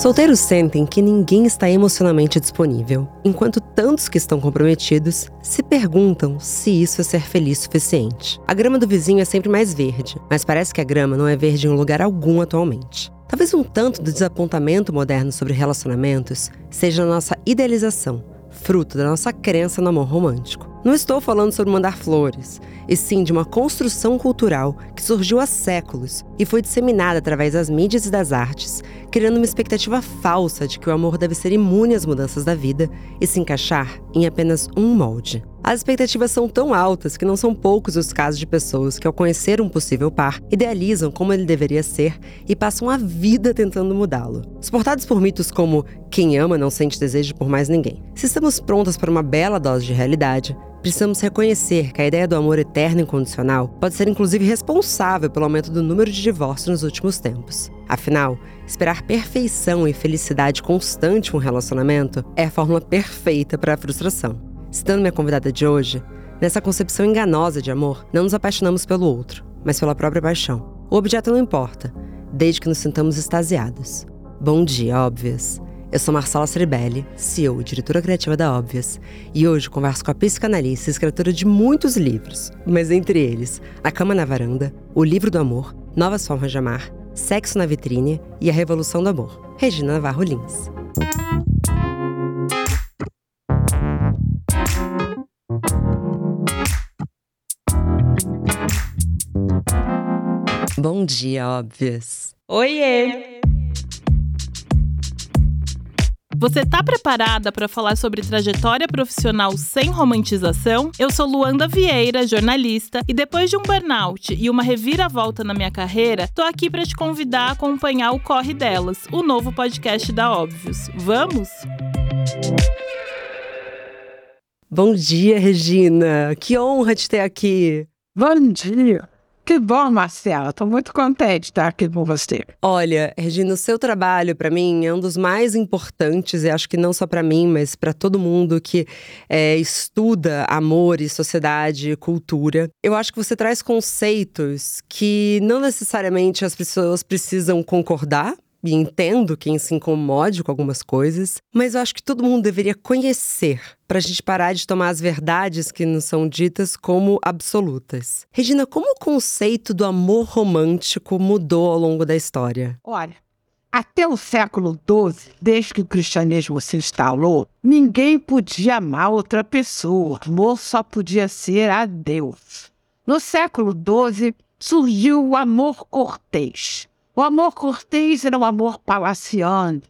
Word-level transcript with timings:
Solteiros 0.00 0.40
sentem 0.40 0.86
que 0.86 1.02
ninguém 1.02 1.44
está 1.44 1.68
emocionalmente 1.68 2.40
disponível, 2.40 3.06
enquanto 3.22 3.60
tantos 3.60 4.08
que 4.08 4.16
estão 4.16 4.40
comprometidos 4.40 5.28
se 5.42 5.62
perguntam 5.62 6.40
se 6.40 6.70
isso 6.70 7.02
é 7.02 7.04
ser 7.04 7.20
feliz 7.20 7.58
suficiente. 7.58 8.40
A 8.48 8.54
grama 8.54 8.78
do 8.78 8.88
vizinho 8.88 9.20
é 9.20 9.26
sempre 9.26 9.50
mais 9.50 9.74
verde, 9.74 10.16
mas 10.30 10.42
parece 10.42 10.72
que 10.72 10.80
a 10.80 10.84
grama 10.84 11.18
não 11.18 11.28
é 11.28 11.36
verde 11.36 11.66
em 11.66 11.76
lugar 11.76 12.00
algum 12.00 12.40
atualmente. 12.40 13.12
Talvez 13.28 13.52
um 13.52 13.62
tanto 13.62 14.02
do 14.02 14.10
desapontamento 14.10 14.90
moderno 14.90 15.30
sobre 15.30 15.52
relacionamentos 15.52 16.50
seja 16.70 17.02
a 17.02 17.06
nossa 17.06 17.36
idealização, 17.44 18.24
fruto 18.62 18.96
da 18.96 19.04
nossa 19.04 19.32
crença 19.32 19.80
no 19.80 19.88
amor 19.88 20.06
romântico. 20.06 20.68
Não 20.84 20.94
estou 20.94 21.20
falando 21.20 21.52
sobre 21.52 21.72
mandar 21.72 21.96
flores, 21.96 22.60
e 22.88 22.96
sim 22.96 23.22
de 23.22 23.32
uma 23.32 23.44
construção 23.44 24.16
cultural 24.16 24.76
que 24.96 25.02
surgiu 25.02 25.38
há 25.38 25.46
séculos 25.46 26.24
e 26.38 26.46
foi 26.46 26.62
disseminada 26.62 27.18
através 27.18 27.52
das 27.52 27.68
mídias 27.68 28.06
e 28.06 28.10
das 28.10 28.32
artes, 28.32 28.82
criando 29.10 29.36
uma 29.36 29.44
expectativa 29.44 30.00
falsa 30.00 30.66
de 30.66 30.78
que 30.78 30.88
o 30.88 30.92
amor 30.92 31.18
deve 31.18 31.34
ser 31.34 31.52
imune 31.52 31.94
às 31.94 32.06
mudanças 32.06 32.44
da 32.44 32.54
vida 32.54 32.88
e 33.20 33.26
se 33.26 33.38
encaixar 33.38 34.00
em 34.14 34.26
apenas 34.26 34.68
um 34.76 34.94
molde. 34.94 35.44
As 35.62 35.80
expectativas 35.80 36.30
são 36.30 36.48
tão 36.48 36.72
altas 36.72 37.16
que 37.16 37.24
não 37.24 37.36
são 37.36 37.54
poucos 37.54 37.96
os 37.96 38.12
casos 38.12 38.38
de 38.38 38.46
pessoas 38.46 38.98
que, 38.98 39.06
ao 39.06 39.12
conhecer 39.12 39.60
um 39.60 39.68
possível 39.68 40.10
par, 40.10 40.40
idealizam 40.50 41.10
como 41.10 41.32
ele 41.32 41.44
deveria 41.44 41.82
ser 41.82 42.18
e 42.48 42.56
passam 42.56 42.88
a 42.88 42.96
vida 42.96 43.52
tentando 43.52 43.94
mudá-lo. 43.94 44.42
Suportados 44.60 45.04
por 45.04 45.20
mitos 45.20 45.50
como 45.50 45.84
quem 46.10 46.38
ama 46.38 46.56
não 46.56 46.70
sente 46.70 46.98
desejo 46.98 47.34
por 47.34 47.48
mais 47.48 47.68
ninguém. 47.68 48.02
Se 48.14 48.26
estamos 48.26 48.58
prontas 48.58 48.96
para 48.96 49.10
uma 49.10 49.22
bela 49.22 49.58
dose 49.58 49.84
de 49.86 49.92
realidade, 49.92 50.56
Precisamos 50.82 51.20
reconhecer 51.20 51.92
que 51.92 52.00
a 52.00 52.06
ideia 52.06 52.26
do 52.26 52.36
amor 52.36 52.58
eterno 52.58 53.00
e 53.00 53.02
incondicional 53.02 53.68
pode 53.68 53.94
ser 53.94 54.08
inclusive 54.08 54.46
responsável 54.46 55.28
pelo 55.28 55.44
aumento 55.44 55.70
do 55.70 55.82
número 55.82 56.10
de 56.10 56.22
divórcios 56.22 56.68
nos 56.68 56.82
últimos 56.82 57.18
tempos. 57.18 57.70
Afinal, 57.86 58.38
esperar 58.66 59.02
perfeição 59.02 59.86
e 59.86 59.92
felicidade 59.92 60.62
constante 60.62 61.32
em 61.32 61.36
um 61.36 61.38
relacionamento 61.38 62.24
é 62.34 62.44
a 62.44 62.50
fórmula 62.50 62.80
perfeita 62.80 63.58
para 63.58 63.74
a 63.74 63.76
frustração. 63.76 64.49
Citando 64.70 65.00
minha 65.00 65.12
convidada 65.12 65.50
de 65.50 65.66
hoje, 65.66 66.02
nessa 66.40 66.60
concepção 66.60 67.04
enganosa 67.04 67.60
de 67.60 67.72
amor, 67.72 68.06
não 68.12 68.22
nos 68.22 68.34
apaixonamos 68.34 68.86
pelo 68.86 69.04
outro, 69.04 69.44
mas 69.64 69.80
pela 69.80 69.96
própria 69.96 70.22
paixão. 70.22 70.86
O 70.88 70.96
objeto 70.96 71.30
não 71.30 71.38
importa, 71.38 71.92
desde 72.32 72.60
que 72.60 72.68
nos 72.68 72.78
sintamos 72.78 73.18
extasiados. 73.18 74.06
Bom 74.40 74.64
dia, 74.64 74.96
óbvias! 74.96 75.60
Eu 75.90 75.98
sou 75.98 76.14
Marcela 76.14 76.46
Ceribelli, 76.46 77.04
CEO 77.16 77.60
e 77.60 77.64
diretora 77.64 78.00
criativa 78.00 78.36
da 78.36 78.56
Óbvias, 78.56 79.00
e 79.34 79.48
hoje 79.48 79.68
converso 79.68 80.04
com 80.04 80.12
a 80.12 80.14
psicanalista 80.14 80.88
e 80.88 80.92
escritora 80.92 81.32
de 81.32 81.44
muitos 81.44 81.96
livros, 81.96 82.52
mas 82.64 82.92
entre 82.92 83.18
eles 83.18 83.60
A 83.82 83.90
Cama 83.90 84.14
na 84.14 84.24
Varanda, 84.24 84.72
O 84.94 85.02
Livro 85.02 85.32
do 85.32 85.38
Amor, 85.38 85.74
Novas 85.96 86.24
Formas 86.24 86.52
de 86.52 86.58
Amar, 86.58 86.92
Sexo 87.12 87.58
na 87.58 87.66
Vitrine 87.66 88.20
e 88.40 88.48
A 88.48 88.52
Revolução 88.52 89.02
do 89.02 89.08
Amor, 89.08 89.56
Regina 89.58 89.94
Navarro 89.94 90.22
Lins. 90.22 90.70
Bom 100.80 101.04
dia, 101.04 101.46
Óbvias! 101.46 102.34
Oiê! 102.48 103.42
Você 106.34 106.64
tá 106.64 106.82
preparada 106.82 107.52
para 107.52 107.68
falar 107.68 107.98
sobre 107.98 108.22
trajetória 108.22 108.88
profissional 108.88 109.54
sem 109.58 109.90
romantização? 109.90 110.90
Eu 110.98 111.10
sou 111.10 111.26
Luanda 111.26 111.68
Vieira, 111.68 112.26
jornalista, 112.26 113.02
e 113.06 113.12
depois 113.12 113.50
de 113.50 113.58
um 113.58 113.62
burnout 113.62 114.34
e 114.34 114.48
uma 114.48 114.62
reviravolta 114.62 115.44
na 115.44 115.52
minha 115.52 115.70
carreira, 115.70 116.26
tô 116.34 116.40
aqui 116.40 116.70
para 116.70 116.86
te 116.86 116.96
convidar 116.96 117.48
a 117.48 117.52
acompanhar 117.52 118.12
o 118.12 118.18
Corre 118.18 118.54
Delas, 118.54 119.06
o 119.12 119.22
novo 119.22 119.52
podcast 119.52 120.10
da 120.10 120.32
Óbvios. 120.32 120.88
Vamos? 120.94 121.50
Bom 124.70 124.94
dia, 124.94 125.38
Regina. 125.38 126.34
Que 126.40 126.58
honra 126.58 126.94
te 126.94 127.06
ter 127.06 127.20
aqui. 127.20 127.86
Bom 128.16 128.50
dia. 128.50 129.09
Que 129.50 129.58
bom, 129.58 129.90
Marcela. 129.90 130.50
Estou 130.50 130.64
muito 130.64 130.92
contente 130.92 131.40
de 131.40 131.46
estar 131.46 131.66
aqui 131.66 131.88
com 131.88 132.04
você. 132.04 132.38
Olha, 132.62 133.12
Regina, 133.18 133.52
o 133.52 133.56
seu 133.56 133.80
trabalho, 133.80 134.36
para 134.36 134.48
mim, 134.48 134.86
é 134.86 134.94
um 134.94 135.00
dos 135.00 135.16
mais 135.16 135.56
importantes, 135.56 136.44
e 136.44 136.50
acho 136.50 136.68
que 136.68 136.76
não 136.76 136.92
só 136.92 137.04
para 137.04 137.20
mim, 137.20 137.48
mas 137.48 137.74
para 137.74 137.92
todo 137.92 138.16
mundo 138.16 138.60
que 138.60 138.86
é, 139.28 139.56
estuda 139.56 140.44
amor 140.48 141.00
e 141.00 141.08
sociedade 141.08 141.96
cultura. 141.96 142.70
Eu 142.80 142.94
acho 142.94 143.12
que 143.12 143.18
você 143.18 143.34
traz 143.34 143.60
conceitos 143.60 144.80
que 144.88 145.40
não 145.42 145.58
necessariamente 145.58 146.44
as 146.44 146.54
pessoas 146.54 147.02
precisam 147.02 147.60
concordar, 147.60 148.36
e 148.62 148.74
entendo 148.74 149.36
quem 149.36 149.58
se 149.58 149.74
incomode 149.74 150.42
com 150.42 150.50
algumas 150.50 150.82
coisas, 150.82 151.38
mas 151.52 151.74
eu 151.74 151.80
acho 151.80 151.94
que 151.94 152.02
todo 152.02 152.24
mundo 152.24 152.42
deveria 152.42 152.74
conhecer 152.74 153.60
para 153.86 153.98
a 153.98 154.00
gente 154.00 154.22
parar 154.22 154.52
de 154.52 154.66
tomar 154.66 154.88
as 154.88 155.00
verdades 155.00 155.72
que 155.72 155.84
nos 155.84 156.04
são 156.04 156.28
ditas 156.28 156.76
como 156.76 157.18
absolutas. 157.24 158.26
Regina, 158.30 158.66
como 158.66 158.92
o 158.92 158.98
conceito 158.98 159.74
do 159.74 159.84
amor 159.84 160.26
romântico 160.26 161.18
mudou 161.18 161.72
ao 161.72 161.78
longo 161.78 162.06
da 162.06 162.14
história? 162.14 162.78
Olha, 162.84 163.16
até 163.72 164.06
o 164.06 164.16
século 164.16 164.72
XII, 164.72 165.32
desde 165.40 165.74
que 165.74 165.80
o 165.80 165.86
cristianismo 165.86 166.60
se 166.60 166.76
instalou, 166.76 167.46
ninguém 167.62 168.18
podia 168.18 168.76
amar 168.76 169.10
outra 169.10 169.44
pessoa. 169.44 170.18
O 170.26 170.30
amor 170.30 170.58
só 170.58 170.82
podia 170.82 171.28
ser 171.28 171.70
a 171.70 171.86
Deus. 171.86 172.72
No 173.06 173.20
século 173.20 173.72
XII, 173.72 174.34
surgiu 174.58 175.24
o 175.24 175.36
amor 175.36 175.86
cortês. 175.88 176.88
O 177.14 177.22
amor 177.22 177.52
cortês 177.52 178.24
era 178.24 178.38
um 178.38 178.44
amor 178.44 178.78
palaciano. 178.78 179.82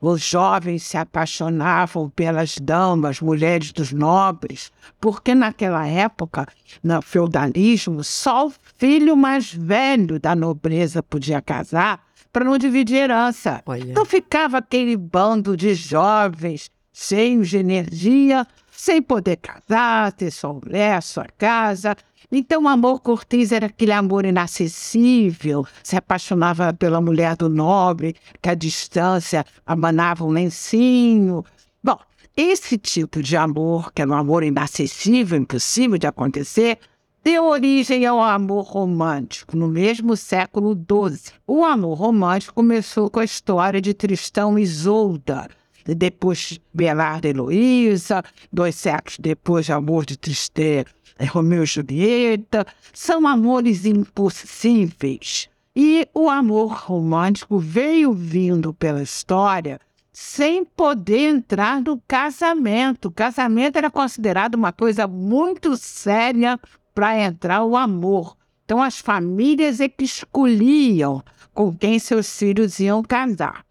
Os 0.00 0.22
jovens 0.22 0.84
se 0.84 0.96
apaixonavam 0.96 2.08
pelas 2.08 2.56
damas, 2.56 3.20
mulheres 3.20 3.72
dos 3.72 3.92
nobres, 3.92 4.70
porque 5.00 5.34
naquela 5.34 5.84
época, 5.88 6.46
no 6.84 7.02
feudalismo, 7.02 8.04
só 8.04 8.46
o 8.46 8.52
filho 8.76 9.16
mais 9.16 9.52
velho 9.52 10.20
da 10.20 10.36
nobreza 10.36 11.02
podia 11.02 11.42
casar 11.42 12.06
para 12.32 12.44
não 12.44 12.56
dividir 12.56 12.96
herança. 12.98 13.60
Olha. 13.66 13.90
Então 13.90 14.04
ficava 14.04 14.58
aquele 14.58 14.96
bando 14.96 15.56
de 15.56 15.74
jovens 15.74 16.70
cheios 16.92 17.48
de 17.48 17.58
energia, 17.58 18.46
sem 18.70 19.02
poder 19.02 19.36
casar, 19.36 20.12
ter 20.12 20.30
sua 20.30 20.52
mulher, 20.52 21.02
sua 21.02 21.26
casa, 21.36 21.96
então, 22.30 22.64
o 22.64 22.68
amor 22.68 23.00
cortês 23.00 23.52
era 23.52 23.66
aquele 23.66 23.92
amor 23.92 24.26
inacessível, 24.26 25.66
se 25.82 25.96
apaixonava 25.96 26.74
pela 26.74 27.00
mulher 27.00 27.34
do 27.36 27.48
nobre, 27.48 28.14
que 28.42 28.50
à 28.50 28.54
distância 28.54 29.46
abanava 29.66 30.24
um 30.24 30.30
lencinho. 30.30 31.42
Bom, 31.82 31.98
esse 32.36 32.76
tipo 32.76 33.22
de 33.22 33.34
amor, 33.34 33.92
que 33.92 34.02
era 34.02 34.10
um 34.10 34.14
amor 34.14 34.42
inacessível, 34.42 35.38
impossível 35.38 35.96
de 35.96 36.06
acontecer, 36.06 36.78
deu 37.24 37.46
origem 37.46 38.04
ao 38.04 38.20
amor 38.20 38.64
romântico 38.66 39.56
no 39.56 39.66
mesmo 39.66 40.14
século 40.14 40.74
XII. 40.74 41.32
O 41.46 41.64
amor 41.64 41.96
romântico 41.96 42.54
começou 42.54 43.08
com 43.08 43.20
a 43.20 43.24
história 43.24 43.80
de 43.80 43.94
Tristão 43.94 44.58
e 44.58 44.62
Isolda, 44.62 45.48
depois 45.96 46.60
Belardo 46.74 47.26
e 47.26 47.30
Heloísa, 47.30 48.22
dois 48.52 48.74
séculos 48.74 49.16
depois 49.18 49.64
de 49.64 49.72
Amor 49.72 50.04
de 50.04 50.18
Tristeza 50.18 50.97
é 51.18 51.24
Romeu 51.24 51.64
e 51.64 51.66
Julieta, 51.66 52.66
são 52.92 53.26
amores 53.26 53.84
impossíveis. 53.84 55.48
E 55.74 56.08
o 56.14 56.30
amor 56.30 56.72
romântico 56.72 57.58
veio 57.58 58.12
vindo 58.12 58.72
pela 58.72 59.02
história 59.02 59.80
sem 60.12 60.64
poder 60.64 61.28
entrar 61.28 61.80
no 61.80 62.00
casamento. 62.08 63.06
O 63.06 63.12
casamento 63.12 63.76
era 63.76 63.90
considerado 63.90 64.56
uma 64.56 64.72
coisa 64.72 65.06
muito 65.06 65.76
séria 65.76 66.58
para 66.94 67.20
entrar 67.20 67.62
o 67.62 67.76
amor. 67.76 68.36
Então, 68.64 68.82
as 68.82 68.98
famílias 68.98 69.80
é 69.80 69.88
que 69.88 70.04
escolhiam 70.04 71.22
com 71.54 71.72
quem 71.72 71.98
seus 71.98 72.36
filhos 72.36 72.80
iam 72.80 73.02
casar. 73.02 73.64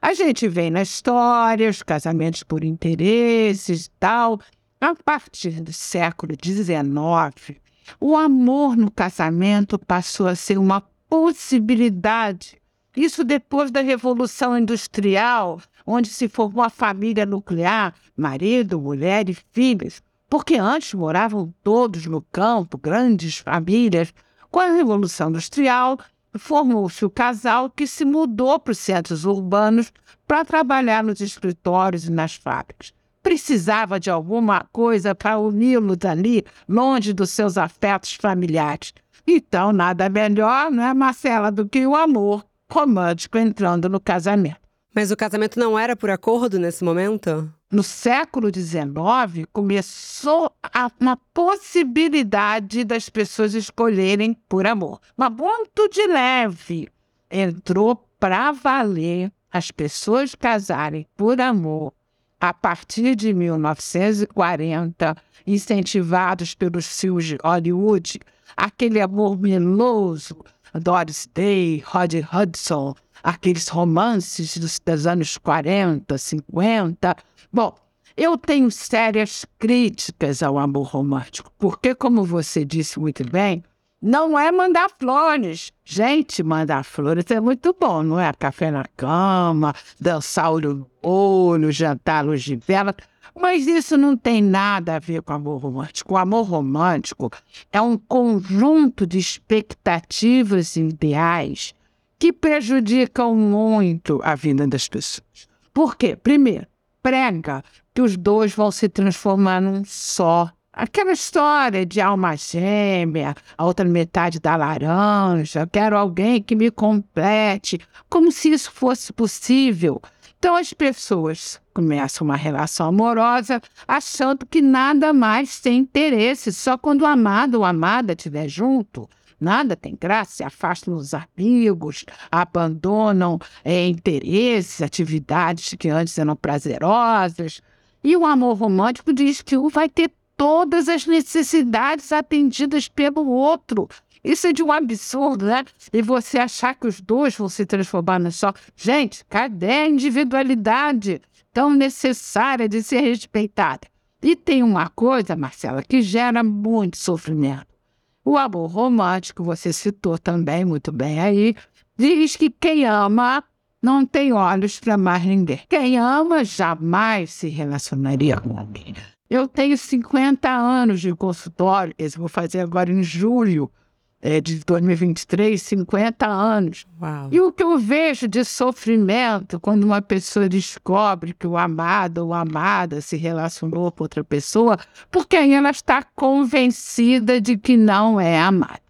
A 0.00 0.14
gente 0.14 0.48
vê 0.48 0.70
na 0.70 0.80
história 0.80 1.68
os 1.68 1.82
casamentos 1.82 2.42
por 2.42 2.64
interesses 2.64 3.84
e 3.84 3.90
tal, 4.00 4.40
a 4.80 4.94
partir 4.94 5.60
do 5.60 5.74
século 5.74 6.34
XIX, 6.42 7.60
o 8.00 8.16
amor 8.16 8.78
no 8.78 8.90
casamento 8.90 9.78
passou 9.78 10.26
a 10.26 10.34
ser 10.34 10.56
uma 10.58 10.80
possibilidade. 11.06 12.58
Isso 12.96 13.22
depois 13.22 13.70
da 13.70 13.82
Revolução 13.82 14.56
Industrial, 14.56 15.60
onde 15.86 16.08
se 16.08 16.28
formou 16.28 16.64
a 16.64 16.70
família 16.70 17.26
nuclear, 17.26 17.94
marido, 18.16 18.80
mulher 18.80 19.28
e 19.28 19.34
filhos, 19.34 20.02
porque 20.30 20.56
antes 20.56 20.94
moravam 20.94 21.52
todos 21.62 22.06
no 22.06 22.22
campo, 22.22 22.78
grandes 22.78 23.36
famílias. 23.36 24.14
Com 24.50 24.60
a 24.60 24.72
Revolução 24.72 25.28
Industrial, 25.28 25.98
formou-se 26.38 27.04
o 27.04 27.10
casal 27.10 27.68
que 27.68 27.86
se 27.86 28.06
mudou 28.06 28.58
para 28.58 28.72
os 28.72 28.78
centros 28.78 29.26
urbanos 29.26 29.92
para 30.26 30.44
trabalhar 30.44 31.04
nos 31.04 31.20
escritórios 31.20 32.06
e 32.06 32.10
nas 32.10 32.34
fábricas 32.34 32.94
precisava 33.22 34.00
de 34.00 34.10
alguma 34.10 34.66
coisa 34.72 35.14
para 35.14 35.38
uni-los 35.38 35.98
ali, 36.04 36.44
longe 36.68 37.12
dos 37.12 37.30
seus 37.30 37.56
afetos 37.58 38.14
familiares. 38.14 38.92
Então, 39.26 39.72
nada 39.72 40.08
melhor, 40.08 40.70
não 40.70 40.82
é, 40.82 40.94
Marcela, 40.94 41.52
do 41.52 41.68
que 41.68 41.86
o 41.86 41.94
amor 41.94 42.44
romântico 42.70 43.38
entrando 43.38 43.88
no 43.88 44.00
casamento. 44.00 44.60
Mas 44.94 45.10
o 45.10 45.16
casamento 45.16 45.58
não 45.58 45.78
era 45.78 45.94
por 45.94 46.10
acordo 46.10 46.58
nesse 46.58 46.82
momento? 46.82 47.52
No 47.70 47.82
século 47.82 48.48
XIX, 48.52 49.46
começou 49.52 50.52
a, 50.60 50.90
uma 50.98 51.16
possibilidade 51.32 52.82
das 52.82 53.08
pessoas 53.08 53.54
escolherem 53.54 54.34
por 54.48 54.66
amor. 54.66 55.00
Mas 55.16 55.30
muito 55.30 55.88
de 55.88 56.04
leve. 56.08 56.88
Entrou 57.30 58.04
para 58.18 58.50
valer 58.50 59.30
as 59.52 59.70
pessoas 59.70 60.34
casarem 60.34 61.06
por 61.16 61.40
amor 61.40 61.92
a 62.40 62.54
partir 62.54 63.14
de 63.14 63.34
1940, 63.34 65.16
incentivados 65.46 66.54
pelos 66.54 66.86
filmes 66.86 67.26
de 67.26 67.38
Hollywood, 67.44 68.18
aquele 68.56 69.00
amor 69.00 69.38
meloso, 69.38 70.42
Doris 70.74 71.28
Day, 71.34 71.82
Rod 71.86 72.14
Hudson, 72.32 72.94
aqueles 73.22 73.68
romances 73.68 74.56
dos, 74.56 74.80
dos 74.84 75.06
anos 75.06 75.36
40, 75.36 76.16
50. 76.16 77.16
Bom, 77.52 77.76
eu 78.16 78.38
tenho 78.38 78.70
sérias 78.70 79.44
críticas 79.58 80.42
ao 80.42 80.58
amor 80.58 80.86
romântico, 80.86 81.52
porque, 81.58 81.94
como 81.94 82.24
você 82.24 82.64
disse 82.64 82.98
muito 82.98 83.24
bem, 83.28 83.62
não 84.00 84.38
é 84.38 84.50
mandar 84.50 84.90
flores. 84.98 85.72
Gente, 85.84 86.42
mandar 86.42 86.84
flores 86.84 87.30
é 87.30 87.40
muito 87.40 87.76
bom, 87.78 88.02
não 88.02 88.18
é? 88.18 88.32
Café 88.32 88.70
na 88.70 88.84
cama, 88.96 89.74
dançar 90.00 90.52
olho 90.52 90.74
no 90.74 90.90
olho, 91.02 91.70
jantar 91.70 92.24
luz 92.24 92.42
de 92.42 92.56
vela. 92.56 92.94
Mas 93.38 93.66
isso 93.66 93.96
não 93.96 94.16
tem 94.16 94.42
nada 94.42 94.96
a 94.96 94.98
ver 94.98 95.22
com 95.22 95.32
amor 95.32 95.60
romântico. 95.60 96.14
O 96.14 96.16
amor 96.16 96.42
romântico 96.42 97.30
é 97.72 97.80
um 97.80 97.96
conjunto 97.96 99.06
de 99.06 99.18
expectativas 99.18 100.76
e 100.76 100.80
ideais 100.80 101.74
que 102.18 102.32
prejudicam 102.32 103.34
muito 103.34 104.20
a 104.22 104.34
vida 104.34 104.66
das 104.66 104.88
pessoas. 104.88 105.48
Por 105.72 105.96
quê? 105.96 106.16
Primeiro, 106.16 106.66
prega 107.02 107.62
que 107.94 108.02
os 108.02 108.16
dois 108.16 108.54
vão 108.54 108.70
se 108.70 108.88
transformar 108.88 109.60
num 109.60 109.84
só. 109.84 110.50
Aquela 110.80 111.12
história 111.12 111.84
de 111.84 112.00
alma 112.00 112.34
gêmea, 112.38 113.34
a 113.58 113.66
outra 113.66 113.84
metade 113.84 114.40
da 114.40 114.56
laranja, 114.56 115.68
quero 115.70 115.94
alguém 115.94 116.42
que 116.42 116.56
me 116.56 116.70
complete, 116.70 117.78
como 118.08 118.32
se 118.32 118.50
isso 118.50 118.72
fosse 118.72 119.12
possível. 119.12 120.00
Então 120.38 120.56
as 120.56 120.72
pessoas 120.72 121.60
começam 121.74 122.26
uma 122.26 122.34
relação 122.34 122.88
amorosa 122.88 123.60
achando 123.86 124.46
que 124.46 124.62
nada 124.62 125.12
mais 125.12 125.60
tem 125.60 125.80
interesse, 125.80 126.50
só 126.50 126.78
quando 126.78 127.02
o 127.02 127.06
amado 127.06 127.56
ou 127.56 127.64
amada 127.66 128.14
estiver 128.14 128.48
junto. 128.48 129.06
Nada 129.38 129.76
tem 129.76 129.94
graça, 129.94 130.36
se 130.36 130.44
afastam 130.44 130.94
dos 130.94 131.12
amigos, 131.12 132.06
abandonam 132.32 133.38
é, 133.62 133.86
interesses, 133.86 134.80
atividades 134.80 135.74
que 135.78 135.90
antes 135.90 136.16
eram 136.16 136.34
prazerosas. 136.34 137.60
E 138.02 138.16
o 138.16 138.24
amor 138.24 138.56
romântico 138.56 139.12
diz 139.12 139.42
que 139.42 139.58
um 139.58 139.68
vai 139.68 139.86
ter 139.86 140.10
todas 140.40 140.88
as 140.88 141.06
necessidades 141.06 142.10
atendidas 142.10 142.88
pelo 142.88 143.28
outro. 143.28 143.86
Isso 144.24 144.46
é 144.46 144.54
de 144.54 144.62
um 144.62 144.72
absurdo, 144.72 145.44
né? 145.44 145.66
E 145.92 146.00
você 146.00 146.38
achar 146.38 146.74
que 146.74 146.86
os 146.86 146.98
dois 146.98 147.36
vão 147.36 147.46
se 147.46 147.66
transformar 147.66 148.18
no 148.18 148.32
só. 148.32 148.54
Gente, 148.74 149.22
cadê 149.26 149.70
a 149.70 149.88
individualidade 149.88 151.20
tão 151.52 151.74
necessária 151.74 152.66
de 152.66 152.82
ser 152.82 153.02
respeitada? 153.02 153.86
E 154.22 154.34
tem 154.34 154.62
uma 154.62 154.88
coisa, 154.88 155.36
Marcela, 155.36 155.82
que 155.82 156.00
gera 156.00 156.42
muito 156.42 156.96
sofrimento. 156.96 157.66
O 158.24 158.38
amor 158.38 158.70
romântico, 158.70 159.44
você 159.44 159.74
citou 159.74 160.16
também 160.16 160.64
muito 160.64 160.90
bem 160.90 161.20
aí, 161.20 161.54
diz 161.98 162.34
que 162.36 162.48
quem 162.48 162.86
ama 162.86 163.44
não 163.82 164.06
tem 164.06 164.32
olhos 164.32 164.80
para 164.80 164.96
mais 164.96 165.22
ninguém. 165.22 165.60
Quem 165.68 165.98
ama 165.98 166.42
jamais 166.46 167.30
se 167.30 167.50
relacionaria 167.50 168.40
com 168.40 168.58
alguém. 168.58 168.94
Eu 169.30 169.46
tenho 169.46 169.78
50 169.78 170.50
anos 170.50 171.00
de 171.00 171.14
consultório, 171.14 171.94
esse 171.96 172.18
vou 172.18 172.28
fazer 172.28 172.58
agora 172.58 172.90
em 172.90 173.00
julho 173.00 173.70
é, 174.20 174.40
de 174.40 174.58
2023, 174.64 175.62
50 175.62 176.26
anos. 176.26 176.84
Uau. 177.00 177.28
E 177.30 177.40
o 177.40 177.52
que 177.52 177.62
eu 177.62 177.78
vejo 177.78 178.26
de 178.26 178.44
sofrimento 178.44 179.60
quando 179.60 179.84
uma 179.84 180.02
pessoa 180.02 180.48
descobre 180.48 181.32
que 181.32 181.46
o 181.46 181.56
amado 181.56 182.26
ou 182.26 182.34
amada 182.34 183.00
se 183.00 183.16
relacionou 183.16 183.92
com 183.92 184.02
outra 184.02 184.24
pessoa, 184.24 184.76
porque 185.12 185.36
aí 185.36 185.52
ela 185.52 185.70
está 185.70 186.02
convencida 186.02 187.40
de 187.40 187.56
que 187.56 187.76
não 187.76 188.20
é 188.20 188.40
amada. 188.40 188.82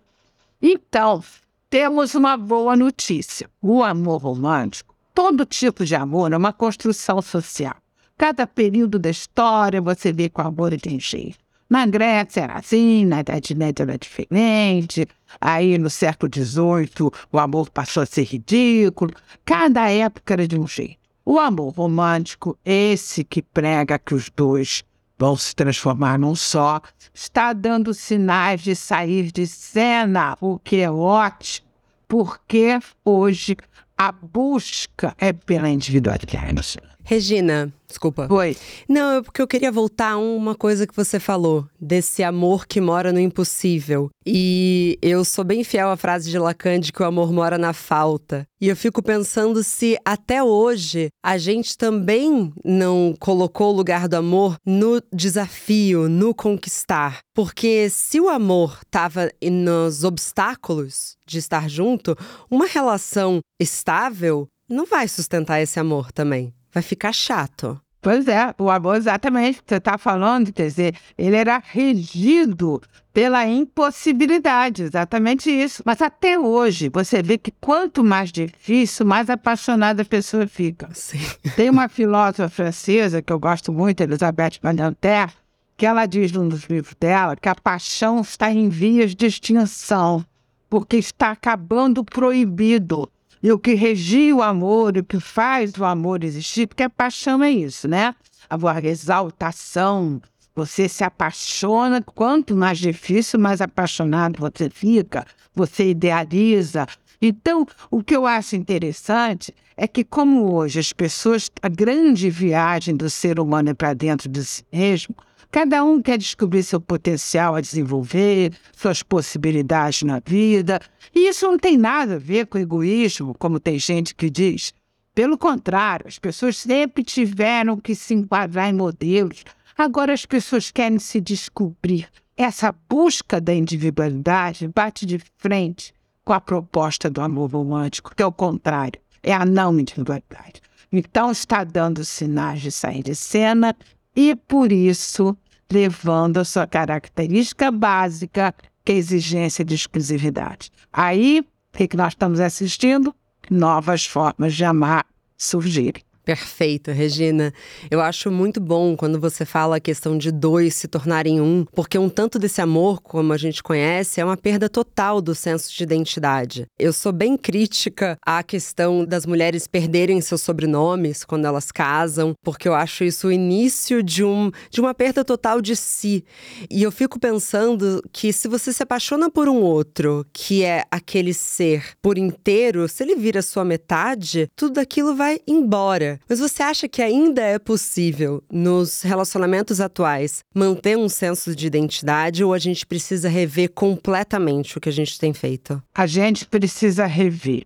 Então, 0.63 1.23
temos 1.69 2.15
uma 2.15 2.39
boa 2.39 2.75
notícia. 2.75 3.49
O 3.61 3.83
amor 3.83 4.23
romântico, 4.23 4.95
todo 5.15 5.45
tipo 5.45 5.85
de 5.85 5.95
amor, 5.95 6.33
é 6.33 6.37
uma 6.39 6.53
construção 6.53 7.21
social. 7.21 7.77
Cada 8.20 8.46
período 8.46 8.99
da 8.99 9.08
história 9.08 9.81
você 9.81 10.12
vê 10.12 10.31
o 10.37 10.40
amor 10.43 10.78
tem 10.78 11.00
jeito. 11.00 11.38
Na 11.70 11.87
Grécia 11.87 12.43
era 12.43 12.58
assim, 12.58 13.06
na 13.06 13.20
Idade 13.20 13.55
Média 13.55 13.82
era 13.82 13.96
diferente, 13.96 15.08
aí 15.40 15.78
no 15.78 15.88
século 15.88 16.31
XVIII 16.31 17.11
o 17.32 17.38
amor 17.38 17.70
passou 17.70 18.02
a 18.02 18.06
ser 18.06 18.25
ridículo, 18.25 19.11
cada 19.43 19.88
época 19.90 20.34
era 20.34 20.46
de 20.46 20.61
um 20.61 20.67
jeito. 20.67 20.99
O 21.25 21.38
amor 21.38 21.72
romântico, 21.72 22.58
esse 22.62 23.25
que 23.25 23.40
prega 23.40 23.99
que 23.99 24.14
os 24.14 24.28
dois 24.28 24.84
vão 25.19 25.34
se 25.34 25.56
transformar 25.56 26.19
num 26.19 26.34
só, 26.34 26.82
está 27.14 27.55
dando 27.55 27.94
sinais 27.94 28.61
de 28.61 28.76
sair 28.76 29.32
de 29.32 29.46
cena, 29.46 30.37
o 30.43 30.58
que 30.58 30.76
é 30.76 30.90
ótimo, 30.90 31.67
porque 32.06 32.78
hoje 33.02 33.56
a 33.96 34.12
busca 34.12 35.14
é 35.19 35.32
pela 35.32 35.70
individualidade. 35.70 36.90
Regina, 37.11 37.75
desculpa. 37.89 38.33
Oi. 38.33 38.57
Não, 38.89 39.19
é 39.19 39.21
porque 39.21 39.43
eu 39.43 39.49
queria 39.49 39.73
voltar 39.73 40.12
a 40.12 40.17
uma 40.17 40.55
coisa 40.55 40.87
que 40.87 40.95
você 40.95 41.19
falou, 41.19 41.67
desse 41.81 42.23
amor 42.23 42.69
que 42.69 42.81
mora 42.81 43.12
no 43.12 43.19
impossível. 43.19 44.11
E 44.25 44.97
eu 45.03 45.25
sou 45.25 45.43
bem 45.43 45.65
fiel 45.65 45.91
à 45.91 45.97
frase 45.97 46.31
de 46.31 46.39
Lacan 46.39 46.79
de 46.79 46.93
que 46.93 47.03
o 47.03 47.05
amor 47.05 47.33
mora 47.33 47.59
na 47.59 47.73
falta. 47.73 48.47
E 48.61 48.69
eu 48.69 48.77
fico 48.77 49.03
pensando 49.03 49.65
se 49.65 49.99
até 50.05 50.41
hoje 50.41 51.09
a 51.21 51.37
gente 51.37 51.77
também 51.77 52.53
não 52.65 53.13
colocou 53.19 53.73
o 53.73 53.77
lugar 53.77 54.06
do 54.06 54.15
amor 54.15 54.55
no 54.65 55.03
desafio, 55.13 56.09
no 56.09 56.33
conquistar. 56.33 57.23
Porque 57.35 57.91
se 57.91 58.21
o 58.21 58.29
amor 58.29 58.79
estava 58.87 59.29
nos 59.43 60.05
obstáculos 60.05 61.17
de 61.27 61.39
estar 61.39 61.69
junto, 61.69 62.17
uma 62.49 62.67
relação 62.67 63.41
estável 63.61 64.47
não 64.69 64.87
vai 64.87 65.09
sustentar 65.09 65.61
esse 65.61 65.81
amor 65.81 66.13
também 66.13 66.55
vai 66.72 66.82
ficar 66.82 67.12
chato. 67.12 67.81
Pois 68.03 68.27
é, 68.29 68.55
o 68.58 68.70
amor 68.70 68.96
exatamente 68.96 69.60
você 69.67 69.77
está 69.77 69.98
falando, 69.98 70.50
quer 70.53 70.69
dizer, 70.69 70.94
ele 71.19 71.36
era 71.36 71.62
regido 71.62 72.81
pela 73.12 73.46
impossibilidade, 73.46 74.84
exatamente 74.84 75.50
isso. 75.50 75.82
Mas 75.84 76.00
até 76.00 76.39
hoje, 76.39 76.89
você 76.89 77.22
vê 77.22 77.36
que 77.36 77.53
quanto 77.60 78.03
mais 78.03 78.32
difícil, 78.32 79.05
mais 79.05 79.29
apaixonada 79.29 80.00
a 80.00 80.06
pessoa 80.06 80.46
fica. 80.46 80.89
Sim. 80.94 81.20
Tem 81.56 81.69
uma 81.69 81.91
filósofa 81.91 82.48
francesa 82.48 83.20
que 83.20 83.32
eu 83.32 83.39
gosto 83.39 83.70
muito, 83.70 84.00
Elisabeth 84.00 84.60
Badinter, 84.62 85.31
que 85.77 85.84
ela 85.84 86.06
diz 86.06 86.32
num 86.32 86.48
dos 86.48 86.65
livros 86.65 86.94
dela 86.98 87.36
que 87.36 87.48
a 87.50 87.55
paixão 87.55 88.22
está 88.22 88.50
em 88.50 88.70
vias 88.70 89.15
de 89.15 89.27
extinção, 89.27 90.24
porque 90.70 90.96
está 90.96 91.32
acabando 91.32 92.03
proibido. 92.03 93.10
E 93.43 93.51
o 93.51 93.59
que 93.59 93.75
regia 93.75 94.37
o 94.37 94.43
amor, 94.43 94.99
o 94.99 95.05
que 95.05 95.19
faz 95.19 95.73
o 95.79 95.85
amor 95.85 96.23
existir, 96.25 96.67
porque 96.67 96.82
a 96.82 96.91
paixão 96.91 97.43
é 97.43 97.51
isso, 97.51 97.89
né? 97.89 98.15
A 98.49 98.87
exaltação, 98.87 100.20
você 100.55 100.89
se 100.89 101.03
apaixona, 101.03 102.03
quanto 102.03 102.55
mais 102.55 102.79
difícil, 102.79 103.39
mais 103.39 103.61
apaixonado 103.61 104.39
você 104.39 104.69
fica, 104.69 105.25
você 105.55 105.91
idealiza. 105.91 106.87
Então, 107.23 107.67
o 107.91 108.03
que 108.03 108.15
eu 108.15 108.27
acho 108.27 108.56
interessante 108.56 109.55
é 109.77 109.89
que, 109.89 110.05
como 110.05 110.53
hoje 110.53 110.79
as 110.79 110.93
pessoas, 110.93 111.51
a 111.63 111.69
grande 111.69 112.29
viagem 112.29 112.94
do 112.94 113.09
ser 113.09 113.41
humano 113.41 113.70
é 113.70 113.75
para 113.75 113.94
dentro 113.94 114.29
de 114.29 114.44
si 114.44 114.65
mesmo, 114.70 115.15
Cada 115.51 115.83
um 115.83 116.01
quer 116.01 116.17
descobrir 116.17 116.63
seu 116.63 116.81
potencial 116.81 117.57
a 117.57 117.61
desenvolver, 117.61 118.53
suas 118.73 119.03
possibilidades 119.03 120.03
na 120.03 120.21
vida. 120.25 120.81
E 121.13 121.29
isso 121.29 121.45
não 121.45 121.59
tem 121.59 121.77
nada 121.77 122.15
a 122.15 122.19
ver 122.19 122.47
com 122.47 122.57
egoísmo, 122.57 123.35
como 123.37 123.59
tem 123.59 123.77
gente 123.77 124.15
que 124.15 124.31
diz. 124.31 124.73
Pelo 125.13 125.37
contrário, 125.37 126.07
as 126.07 126.21
pessoas 126.21 126.57
sempre 126.57 127.03
tiveram 127.03 127.77
que 127.77 127.97
se 127.97 128.15
enquadrar 128.15 128.71
em 128.71 128.73
modelos. 128.73 129.43
Agora 129.77 130.13
as 130.13 130.25
pessoas 130.25 130.71
querem 130.71 131.01
se 131.01 131.21
descobrir. 131.21 132.09
Essa 132.37 132.73
busca 132.89 133.41
da 133.41 133.53
individualidade 133.53 134.69
bate 134.69 135.05
de 135.05 135.21
frente 135.37 135.93
com 136.25 136.33
a 136.33 136.41
proposta 136.41 137.11
do 137.11 137.21
amor 137.21 137.51
romântico, 137.51 138.15
que 138.15 138.23
é 138.23 138.27
o 138.27 138.31
contrário, 138.31 139.01
é 139.21 139.33
a 139.33 139.45
não 139.45 139.79
individualidade. 139.81 140.63
Então 140.93 141.33
está 141.33 141.65
dando 141.65 142.05
sinais 142.05 142.61
de 142.61 142.71
sair 142.71 143.03
de 143.03 143.17
cena 143.17 143.77
e, 144.14 144.34
por 144.34 144.72
isso, 144.72 145.36
levando 145.70 146.38
a 146.38 146.44
sua 146.44 146.67
característica 146.67 147.70
básica, 147.70 148.55
que 148.84 148.93
é 148.93 148.94
a 148.94 148.98
exigência 148.98 149.64
de 149.64 149.74
exclusividade. 149.74 150.70
Aí, 150.93 151.44
o 151.74 151.88
que 151.88 151.96
nós 151.96 152.12
estamos 152.12 152.40
assistindo? 152.40 153.14
Novas 153.50 154.05
formas 154.05 154.55
de 154.55 154.64
amar 154.64 155.06
surgirem. 155.36 156.02
Perfeito, 156.31 156.93
Regina. 156.93 157.53
Eu 157.91 158.01
acho 158.01 158.31
muito 158.31 158.60
bom 158.60 158.94
quando 158.94 159.19
você 159.19 159.44
fala 159.44 159.79
a 159.79 159.81
questão 159.81 160.17
de 160.17 160.31
dois 160.31 160.77
se 160.77 160.87
tornarem 160.87 161.41
um, 161.41 161.65
porque 161.75 161.99
um 161.99 162.08
tanto 162.08 162.39
desse 162.39 162.60
amor, 162.60 163.03
como 163.03 163.32
a 163.32 163.37
gente 163.37 163.60
conhece, 163.65 164.20
é 164.20 164.25
uma 164.25 164.37
perda 164.37 164.69
total 164.69 165.20
do 165.20 165.34
senso 165.34 165.75
de 165.75 165.82
identidade. 165.82 166.67
Eu 166.79 166.93
sou 166.93 167.10
bem 167.10 167.37
crítica 167.37 168.17
à 168.25 168.44
questão 168.44 169.05
das 169.05 169.27
mulheres 169.27 169.67
perderem 169.67 170.20
seus 170.20 170.41
sobrenomes 170.43 171.25
quando 171.25 171.46
elas 171.46 171.72
casam, 171.72 172.32
porque 172.44 172.69
eu 172.69 172.75
acho 172.75 173.03
isso 173.03 173.27
o 173.27 173.32
início 173.32 174.01
de, 174.01 174.22
um, 174.22 174.53
de 174.70 174.81
uma 174.81 174.94
perda 174.94 175.25
total 175.25 175.60
de 175.60 175.75
si. 175.75 176.25
E 176.70 176.81
eu 176.81 176.93
fico 176.93 177.19
pensando 177.19 178.01
que 178.13 178.32
se 178.32 178.46
você 178.46 178.72
se 178.72 178.84
apaixona 178.84 179.29
por 179.29 179.49
um 179.49 179.63
outro, 179.63 180.25
que 180.32 180.63
é 180.63 180.84
aquele 180.93 181.34
ser 181.34 181.94
por 182.01 182.17
inteiro, 182.17 182.89
se 182.89 183.03
ele 183.03 183.17
vira 183.17 183.43
sua 183.43 183.65
metade, 183.65 184.49
tudo 184.55 184.79
aquilo 184.79 185.17
vai 185.17 185.41
embora. 185.44 186.19
Mas 186.29 186.39
você 186.39 186.62
acha 186.62 186.89
que 186.89 187.03
ainda 187.03 187.43
é 187.43 187.58
possível, 187.58 188.43
nos 188.50 189.03
relacionamentos 189.03 189.81
atuais, 189.81 190.44
manter 190.55 190.96
um 190.96 191.08
senso 191.08 191.55
de 191.55 191.67
identidade 191.67 192.44
ou 192.44 192.55
a 192.55 192.58
gente 192.58 192.86
precisa 192.86 193.29
rever 193.29 193.70
completamente 193.70 194.79
o 194.79 194.81
que 194.81 194.89
a 194.89 194.93
gente 194.93 195.19
tem 195.19 195.32
feito? 195.32 195.82
A 195.94 196.06
gente 196.06 196.46
precisa 196.46 197.06
rever. 197.06 197.65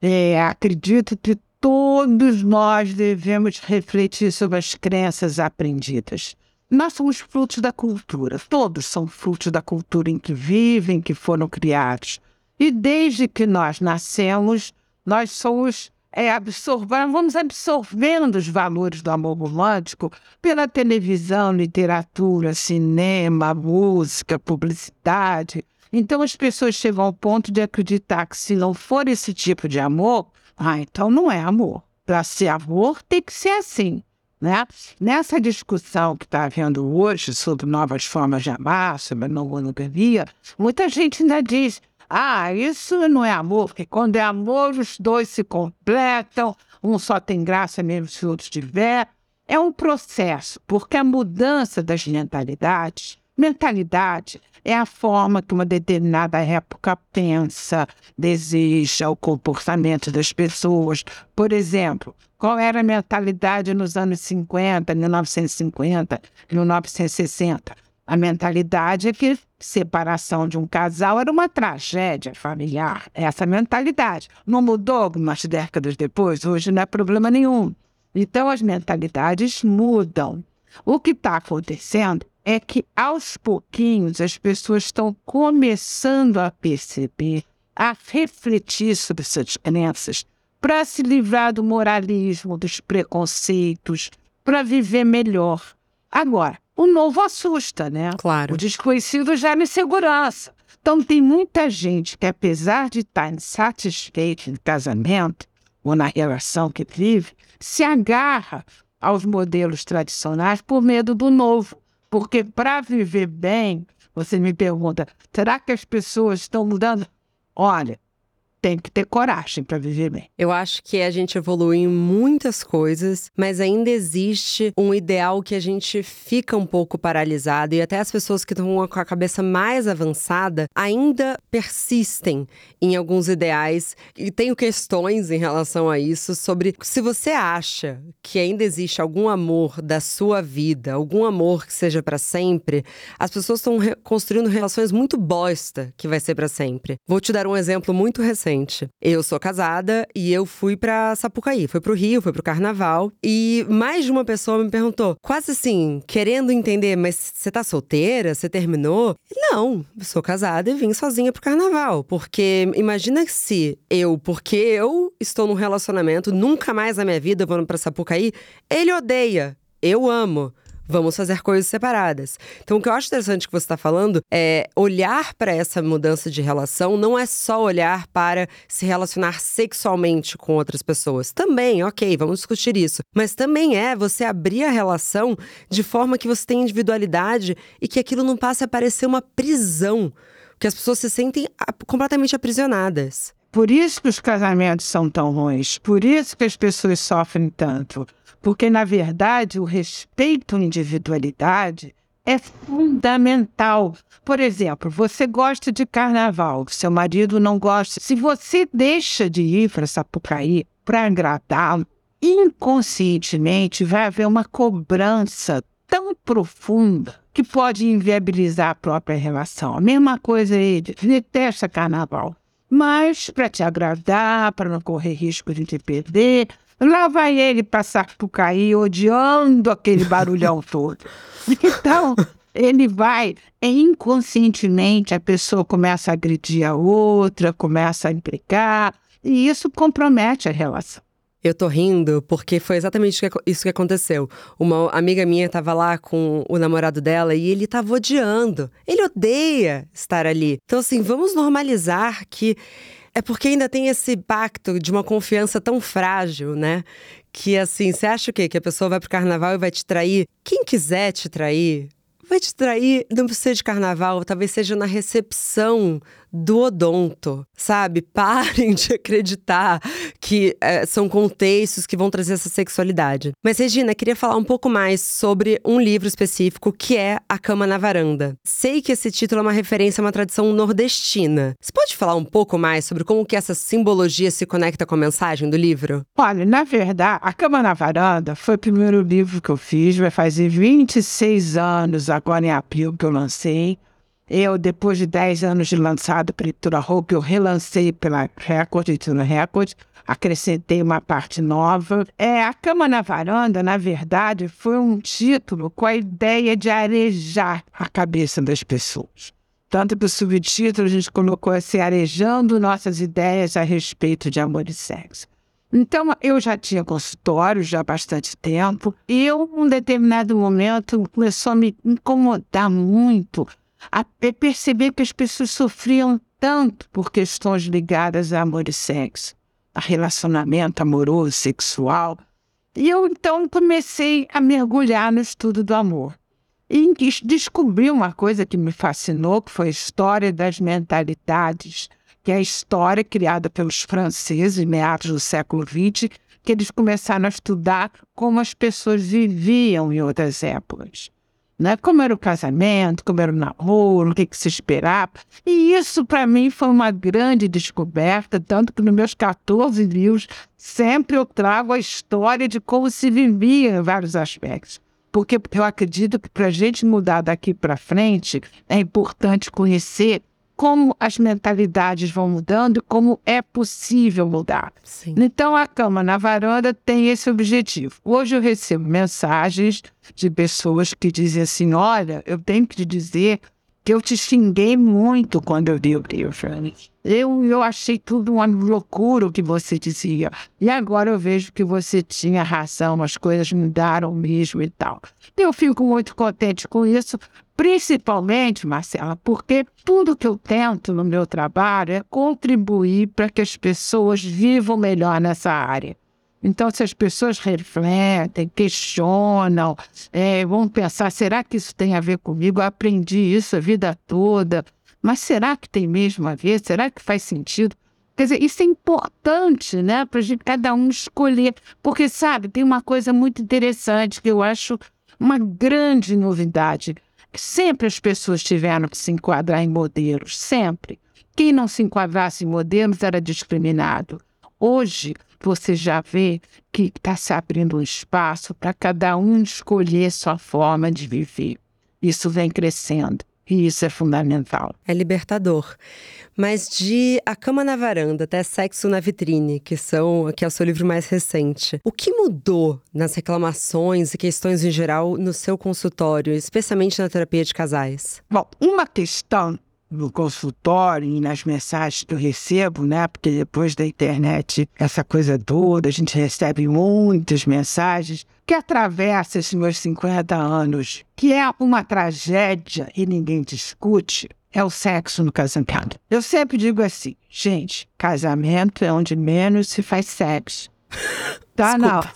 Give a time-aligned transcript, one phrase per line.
[0.00, 6.36] É, acredito que todos nós devemos refletir sobre as crenças aprendidas.
[6.70, 11.48] Nós somos frutos da cultura, todos são frutos da cultura em que vivem, que foram
[11.48, 12.20] criados.
[12.58, 14.74] E desde que nós nascemos,
[15.06, 23.52] nós somos é, absorver, vamos absorvendo os valores do amor romântico pela televisão, literatura, cinema,
[23.52, 25.64] música, publicidade.
[25.92, 29.80] Então as pessoas chegam ao ponto de acreditar que se não for esse tipo de
[29.80, 31.82] amor, ah, então não é amor.
[32.06, 34.02] Para ser amor, tem que ser assim.
[34.40, 34.66] Né?
[35.00, 40.26] Nessa discussão que está havendo hoje sobre novas formas de amar, sobre a monogamia,
[40.58, 45.28] muita gente ainda diz ah, isso não é amor, porque quando é amor, os dois
[45.28, 49.08] se completam, um só tem graça mesmo se o outro tiver.
[49.46, 56.38] É um processo, porque a mudança das mentalidades, mentalidade é a forma que uma determinada
[56.38, 61.04] época pensa, deseja, o comportamento das pessoas.
[61.36, 66.20] Por exemplo, qual era a mentalidade nos anos 50, 1950,
[66.50, 67.83] 1960?
[68.06, 73.08] A mentalidade é que separação de um casal era uma tragédia familiar.
[73.14, 74.28] Essa mentalidade.
[74.46, 76.44] Não mudou algumas décadas depois?
[76.44, 77.74] Hoje não é problema nenhum.
[78.14, 80.44] Então as mentalidades mudam.
[80.84, 87.42] O que está acontecendo é que aos pouquinhos as pessoas estão começando a perceber,
[87.74, 90.26] a refletir sobre suas crenças,
[90.60, 94.10] para se livrar do moralismo, dos preconceitos,
[94.44, 95.62] para viver melhor.
[96.10, 98.10] Agora, o novo assusta, né?
[98.18, 98.54] Claro.
[98.54, 100.52] O desconhecido gera insegurança.
[100.80, 105.46] Então, tem muita gente que, apesar de estar insatisfeito no casamento
[105.82, 108.64] ou na relação que vive, se agarra
[109.00, 111.76] aos modelos tradicionais por medo do novo.
[112.10, 117.06] Porque para viver bem, você me pergunta, será que as pessoas estão mudando?
[117.56, 117.98] Olha,
[118.64, 120.30] tem que ter coragem para viver bem.
[120.38, 125.54] Eu acho que a gente evolui em muitas coisas, mas ainda existe um ideal que
[125.54, 129.42] a gente fica um pouco paralisado e até as pessoas que estão com a cabeça
[129.42, 132.48] mais avançada ainda persistem
[132.80, 138.38] em alguns ideais e tenho questões em relação a isso sobre se você acha que
[138.38, 142.82] ainda existe algum amor da sua vida, algum amor que seja para sempre,
[143.18, 146.96] as pessoas estão construindo relações muito bosta que vai ser para sempre.
[147.06, 148.53] Vou te dar um exemplo muito recente
[149.00, 153.12] eu sou casada e eu fui pra Sapucaí, fui pro Rio, fui pro carnaval.
[153.22, 158.34] E mais de uma pessoa me perguntou, quase assim, querendo entender, mas você tá solteira?
[158.34, 159.14] Você terminou?
[159.36, 162.04] Não, sou casada e vim sozinha pro carnaval.
[162.04, 167.64] Porque imagina se eu, porque eu estou num relacionamento, nunca mais na minha vida vou
[167.66, 168.32] pra Sapucaí,
[168.70, 169.56] ele odeia.
[169.80, 170.52] Eu amo.
[170.86, 172.38] Vamos fazer coisas separadas.
[172.62, 176.30] Então, o que eu acho interessante que você está falando é olhar para essa mudança
[176.30, 181.32] de relação não é só olhar para se relacionar sexualmente com outras pessoas.
[181.32, 183.02] Também, ok, vamos discutir isso.
[183.14, 185.36] Mas também é você abrir a relação
[185.70, 190.12] de forma que você tem individualidade e que aquilo não passe a parecer uma prisão.
[190.58, 191.48] Que as pessoas se sentem
[191.86, 193.32] completamente aprisionadas.
[193.50, 198.04] Por isso que os casamentos são tão ruins, por isso que as pessoas sofrem tanto.
[198.44, 201.94] Porque, na verdade, o respeito à individualidade
[202.26, 203.96] é fundamental.
[204.22, 207.98] Por exemplo, você gosta de carnaval, seu marido não gosta.
[207.98, 211.86] Se você deixa de ir para Sapucaí para agradá-lo,
[212.20, 219.74] inconscientemente vai haver uma cobrança tão profunda que pode inviabilizar a própria relação.
[219.74, 222.36] A mesma coisa ele detesta carnaval.
[222.68, 226.48] Mas para te agradar, para não correr risco de te perder,
[226.80, 230.98] Lá vai ele passar por cair, odiando aquele barulhão todo.
[231.48, 232.14] Então,
[232.54, 239.48] ele vai, é inconscientemente, a pessoa começa a agredir a outra, começa a implicar, e
[239.48, 241.02] isso compromete a relação.
[241.42, 244.30] Eu tô rindo porque foi exatamente isso que aconteceu.
[244.58, 248.70] Uma amiga minha tava lá com o namorado dela e ele tava odiando.
[248.86, 250.56] Ele odeia estar ali.
[250.64, 252.56] Então, assim, vamos normalizar que
[253.14, 256.82] É porque ainda tem esse pacto de uma confiança tão frágil, né?
[257.32, 258.48] Que assim, você acha o quê?
[258.48, 260.26] Que a pessoa vai pro carnaval e vai te trair?
[260.42, 261.88] Quem quiser te trair,
[262.28, 266.00] vai te trair, não precisa de carnaval, talvez seja na recepção
[266.34, 268.02] do odonto, sabe?
[268.12, 269.80] Parem de acreditar
[270.20, 273.32] que é, são contextos que vão trazer essa sexualidade.
[273.42, 277.66] Mas, Regina, queria falar um pouco mais sobre um livro específico que é A Cama
[277.66, 278.34] na Varanda.
[278.42, 281.54] Sei que esse título é uma referência a uma tradição nordestina.
[281.60, 284.98] Você pode falar um pouco mais sobre como que essa simbologia se conecta com a
[284.98, 286.04] mensagem do livro?
[286.18, 290.10] Olha, na verdade, A Cama na Varanda foi o primeiro livro que eu fiz, vai
[290.10, 293.78] fazer 26 anos agora em abril que eu lancei.
[294.28, 299.22] Eu, depois de 10 anos de lançado pela Editora Hulk, eu relancei pela Record, Editora
[299.22, 299.72] Record,
[300.06, 302.06] acrescentei uma parte nova.
[302.18, 307.62] É, A Cama na Varanda, na verdade, foi um título com a ideia de arejar
[307.70, 309.34] a cabeça das pessoas.
[309.68, 314.66] Tanto que o subtítulo a gente colocou assim, arejando nossas ideias a respeito de amor
[314.70, 315.26] e sexo.
[315.70, 321.52] Então, eu já tinha consultório já há bastante tempo, e eu, um determinado momento, começou
[321.52, 323.46] a me incomodar muito
[323.90, 324.04] a
[324.38, 329.34] perceber que as pessoas sofriam tanto por questões ligadas a amor e sexo,
[329.74, 332.18] a relacionamento amoroso, sexual.
[332.76, 336.18] E eu então comecei a mergulhar no estudo do amor.
[336.68, 341.88] E descobri uma coisa que me fascinou, que foi a história das mentalidades,
[342.22, 346.10] que é a história criada pelos franceses em meados do século XX,
[346.42, 351.13] que eles começaram a estudar como as pessoas viviam em outras épocas
[351.58, 351.76] né?
[351.76, 355.12] Como era o casamento, como era o namoro, o que, que se esperava.
[355.46, 361.16] E isso, para mim, foi uma grande descoberta, tanto que nos meus 14 livros, sempre
[361.16, 364.80] eu trago a história de como se vivia em vários aspectos.
[365.12, 370.22] Porque eu acredito que para a gente mudar daqui para frente, é importante conhecer
[370.56, 374.72] como as mentalidades vão mudando e como é possível mudar.
[374.82, 375.14] Sim.
[375.18, 377.96] Então, a Cama na Varanda tem esse objetivo.
[378.04, 379.82] Hoje eu recebo mensagens
[380.14, 383.40] de pessoas que dizem assim: olha, eu tenho que te dizer
[383.84, 386.48] que eu te xinguei muito quando eu li o livro.
[387.04, 390.30] Eu, eu achei tudo uma loucura o que você dizia.
[390.58, 395.02] E agora eu vejo que você tinha razão, as coisas mudaram mesmo e tal.
[395.36, 397.18] Eu fico muito contente com isso,
[397.56, 403.56] principalmente, Marcela, porque tudo que eu tento no meu trabalho é contribuir para que as
[403.56, 405.96] pessoas vivam melhor nessa área.
[406.42, 409.74] Então, se as pessoas refletem, questionam,
[410.12, 412.60] é, vão pensar: será que isso tem a ver comigo?
[412.60, 414.62] Eu aprendi isso a vida toda,
[415.00, 416.60] mas será que tem mesmo a ver?
[416.62, 417.74] Será que faz sentido?
[418.16, 421.54] Quer dizer, isso é importante, né, para cada um escolher.
[421.82, 424.78] Porque, sabe, tem uma coisa muito interessante que eu acho
[425.18, 426.94] uma grande novidade.
[427.36, 431.00] Sempre as pessoas tiveram que se enquadrar em modelos, sempre.
[431.36, 434.20] Quem não se enquadrasse em modelos era discriminado.
[434.58, 436.40] Hoje, você já vê
[436.72, 441.58] que está se abrindo um espaço para cada um escolher sua forma de viver.
[442.00, 443.24] Isso vem crescendo.
[443.48, 444.74] E isso é fundamental.
[444.86, 445.76] É libertador.
[446.36, 450.50] Mas de A Cama na Varanda até Sexo na Vitrine, que são que é o
[450.50, 455.56] seu livro mais recente, o que mudou nas reclamações e questões em geral no seu
[455.56, 458.20] consultório, especialmente na terapia de casais?
[458.28, 459.58] Bom, uma questão
[459.96, 463.06] no consultório e nas mensagens que eu recebo, né?
[463.08, 469.54] Porque depois da internet, essa coisa toda, a gente recebe muitas mensagens que atravessa esses
[469.54, 475.98] meus 50 anos, que é uma tragédia e ninguém discute, é o sexo no casamento.
[476.10, 480.70] Eu sempre digo assim, gente, casamento é onde menos se faz sexo.
[481.56, 482.12] Tá na hora.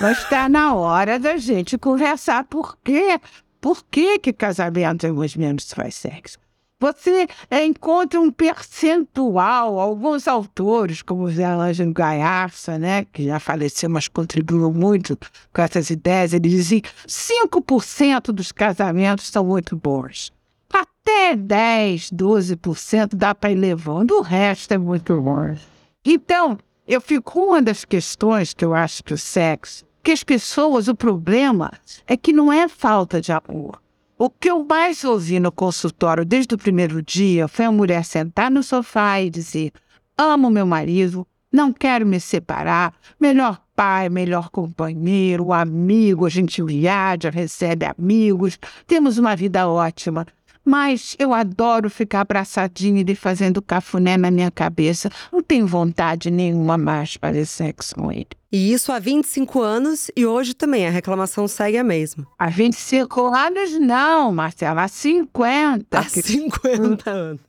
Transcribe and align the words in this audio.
Mas 0.00 0.16
está 0.24 0.48
na 0.48 0.74
hora 0.74 1.18
da 1.18 1.36
gente 1.36 1.76
conversar 1.76 2.44
por 2.44 2.74
quê? 2.82 3.20
Por 3.60 3.84
que, 3.84 4.18
que 4.18 4.32
casamento 4.32 5.06
alguns 5.06 5.36
menos 5.36 5.72
faz 5.72 5.94
sexo? 5.94 6.38
Você 6.78 7.26
encontra 7.64 8.20
um 8.20 8.30
percentual, 8.30 9.80
alguns 9.80 10.28
autores, 10.28 11.00
como 11.00 11.30
Zé 11.30 11.46
Ângelo 11.46 11.94
Gaiarça, 11.94 12.78
né, 12.78 13.06
que 13.06 13.24
já 13.24 13.40
faleceu, 13.40 13.88
mas 13.88 14.08
contribuiu 14.08 14.70
muito 14.70 15.18
com 15.54 15.62
essas 15.62 15.88
ideias, 15.88 16.34
ele 16.34 16.50
dizia 16.50 16.82
5% 17.06 18.26
dos 18.26 18.52
casamentos 18.52 19.28
são 19.28 19.42
muito 19.42 19.74
bons. 19.74 20.30
Até 20.70 21.34
10, 21.34 22.10
12% 22.10 23.14
dá 23.14 23.34
para 23.34 23.52
ir 23.52 23.54
levando, 23.54 24.10
o 24.10 24.20
resto 24.20 24.74
é 24.74 24.78
muito 24.78 25.18
bom. 25.18 25.56
Então, 26.04 26.58
eu 26.86 27.00
fico 27.00 27.40
uma 27.40 27.62
das 27.62 27.86
questões 27.86 28.52
que 28.52 28.66
eu 28.66 28.74
acho 28.74 29.02
que 29.02 29.14
o 29.14 29.18
sexo 29.18 29.85
porque 30.06 30.12
as 30.12 30.22
pessoas, 30.22 30.86
o 30.86 30.94
problema 30.94 31.72
é 32.06 32.16
que 32.16 32.32
não 32.32 32.52
é 32.52 32.68
falta 32.68 33.20
de 33.20 33.32
amor. 33.32 33.82
O 34.16 34.30
que 34.30 34.48
eu 34.48 34.64
mais 34.64 35.02
ouvi 35.02 35.40
no 35.40 35.50
consultório 35.50 36.24
desde 36.24 36.54
o 36.54 36.58
primeiro 36.58 37.02
dia 37.02 37.48
foi 37.48 37.64
a 37.64 37.72
mulher 37.72 38.04
sentar 38.04 38.48
no 38.48 38.62
sofá 38.62 39.20
e 39.20 39.28
dizer: 39.28 39.72
amo 40.16 40.48
meu 40.48 40.64
marido, 40.64 41.26
não 41.50 41.72
quero 41.72 42.06
me 42.06 42.20
separar, 42.20 42.94
melhor 43.18 43.60
pai, 43.74 44.08
melhor 44.08 44.48
companheiro, 44.48 45.52
amigo, 45.52 46.24
a 46.24 46.28
gente 46.28 46.62
viaja, 46.62 47.28
recebe 47.28 47.84
amigos, 47.84 48.60
temos 48.86 49.18
uma 49.18 49.34
vida 49.34 49.68
ótima. 49.68 50.24
Mas 50.66 51.14
eu 51.16 51.32
adoro 51.32 51.88
ficar 51.88 52.22
abraçadinha 52.22 53.04
e 53.06 53.14
fazendo 53.14 53.62
cafuné 53.62 54.16
na 54.16 54.32
minha 54.32 54.50
cabeça. 54.50 55.08
Não 55.32 55.40
tenho 55.40 55.64
vontade 55.64 56.28
nenhuma 56.28 56.76
mais 56.76 57.16
para 57.16 57.44
sexo 57.44 57.94
com 57.94 58.10
ele. 58.10 58.26
E 58.50 58.72
isso 58.72 58.90
há 58.90 58.98
25 58.98 59.62
anos 59.62 60.10
e 60.16 60.26
hoje 60.26 60.54
também 60.54 60.84
a 60.84 60.90
reclamação 60.90 61.46
segue 61.46 61.78
a 61.78 61.84
mesma. 61.84 62.26
Há 62.36 62.48
25 62.48 63.26
anos 63.32 63.78
não, 63.78 64.32
Marcela, 64.32 64.82
há 64.82 64.88
50. 64.88 65.98
Há 65.98 66.02
50 66.02 67.10
anos. 67.10 67.40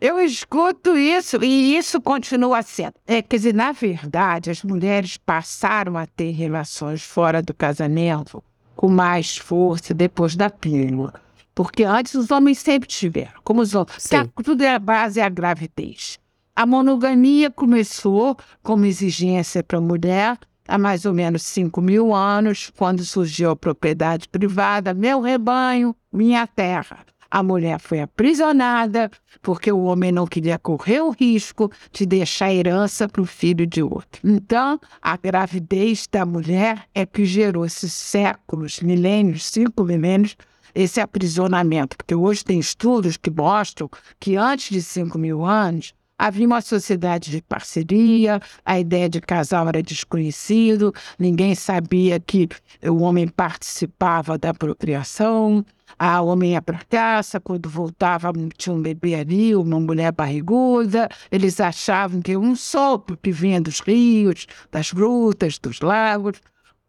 Eu 0.00 0.18
escuto 0.18 0.96
isso 0.96 1.44
e 1.44 1.76
isso 1.76 2.00
continua 2.00 2.62
sendo. 2.62 2.94
É, 3.06 3.22
quer 3.22 3.36
dizer, 3.36 3.54
na 3.54 3.70
verdade, 3.70 4.50
as 4.50 4.64
mulheres 4.64 5.18
passaram 5.18 5.96
a 5.96 6.06
ter 6.06 6.30
relações 6.30 7.02
fora 7.02 7.40
do 7.40 7.54
casamento 7.54 8.42
com 8.74 8.88
mais 8.88 9.36
força 9.36 9.92
depois 9.92 10.34
da 10.34 10.48
pílula. 10.48 11.12
Porque 11.54 11.84
antes 11.84 12.14
os 12.14 12.30
homens 12.30 12.58
sempre 12.58 12.88
tiveram, 12.88 13.40
como 13.44 13.60
os 13.60 13.74
homens. 13.74 14.02
Tudo 14.44 14.62
é 14.62 14.74
a 14.74 14.78
base 14.78 15.20
é 15.20 15.24
a 15.24 15.28
gravidez. 15.28 16.18
A 16.54 16.66
monogamia 16.66 17.50
começou 17.50 18.36
como 18.62 18.84
exigência 18.84 19.62
para 19.62 19.78
a 19.78 19.80
mulher 19.80 20.38
há 20.70 20.78
mais 20.78 21.04
ou 21.04 21.12
menos 21.12 21.42
5 21.42 21.80
mil 21.80 22.14
anos, 22.14 22.70
quando 22.76 23.04
surgiu 23.04 23.50
a 23.50 23.56
propriedade 23.56 24.28
privada, 24.28 24.94
meu 24.94 25.20
rebanho, 25.20 25.94
minha 26.12 26.46
terra. 26.46 27.04
A 27.30 27.44
mulher 27.44 27.78
foi 27.78 28.00
aprisionada 28.00 29.08
porque 29.40 29.70
o 29.70 29.84
homem 29.84 30.10
não 30.10 30.26
queria 30.26 30.58
correr 30.58 31.00
o 31.00 31.10
risco 31.10 31.70
de 31.92 32.04
deixar 32.04 32.52
herança 32.52 33.08
para 33.08 33.22
o 33.22 33.26
filho 33.26 33.64
de 33.66 33.82
outro. 33.82 34.20
Então, 34.24 34.80
a 35.00 35.16
gravidez 35.16 36.08
da 36.10 36.26
mulher 36.26 36.84
é 36.92 37.06
que 37.06 37.24
gerou 37.24 37.64
esses 37.64 37.92
séculos, 37.92 38.80
milênios, 38.80 39.46
cinco 39.46 39.84
milênios, 39.84 40.36
esse 40.74 41.00
aprisionamento. 41.00 41.96
Porque 41.96 42.14
hoje 42.14 42.44
tem 42.44 42.58
estudos 42.58 43.16
que 43.16 43.30
mostram 43.30 43.88
que 44.18 44.36
antes 44.36 44.70
de 44.70 44.82
5 44.82 45.18
mil 45.18 45.44
anos, 45.44 45.94
Havia 46.20 46.46
uma 46.46 46.60
sociedade 46.60 47.30
de 47.30 47.40
parceria, 47.40 48.42
a 48.62 48.78
ideia 48.78 49.08
de 49.08 49.22
casal 49.22 49.66
era 49.66 49.82
desconhecido, 49.82 50.92
ninguém 51.18 51.54
sabia 51.54 52.20
que 52.20 52.46
o 52.86 52.98
homem 52.98 53.26
participava 53.26 54.36
da 54.36 54.52
procriação, 54.52 55.64
a 55.98 56.20
homem 56.20 56.52
ia 56.52 56.60
para 56.60 56.84
casa, 56.90 57.40
quando 57.40 57.70
voltava 57.70 58.30
tinha 58.54 58.76
um 58.76 58.82
bebê 58.82 59.14
ali, 59.14 59.56
uma 59.56 59.80
mulher 59.80 60.12
barriguda, 60.12 61.08
eles 61.32 61.58
achavam 61.58 62.20
que 62.20 62.36
um 62.36 62.54
sopro 62.54 63.16
que 63.16 63.32
vinha 63.32 63.58
dos 63.58 63.80
rios, 63.80 64.46
das 64.70 64.92
grutas, 64.92 65.58
dos 65.58 65.80
lagos, 65.80 66.38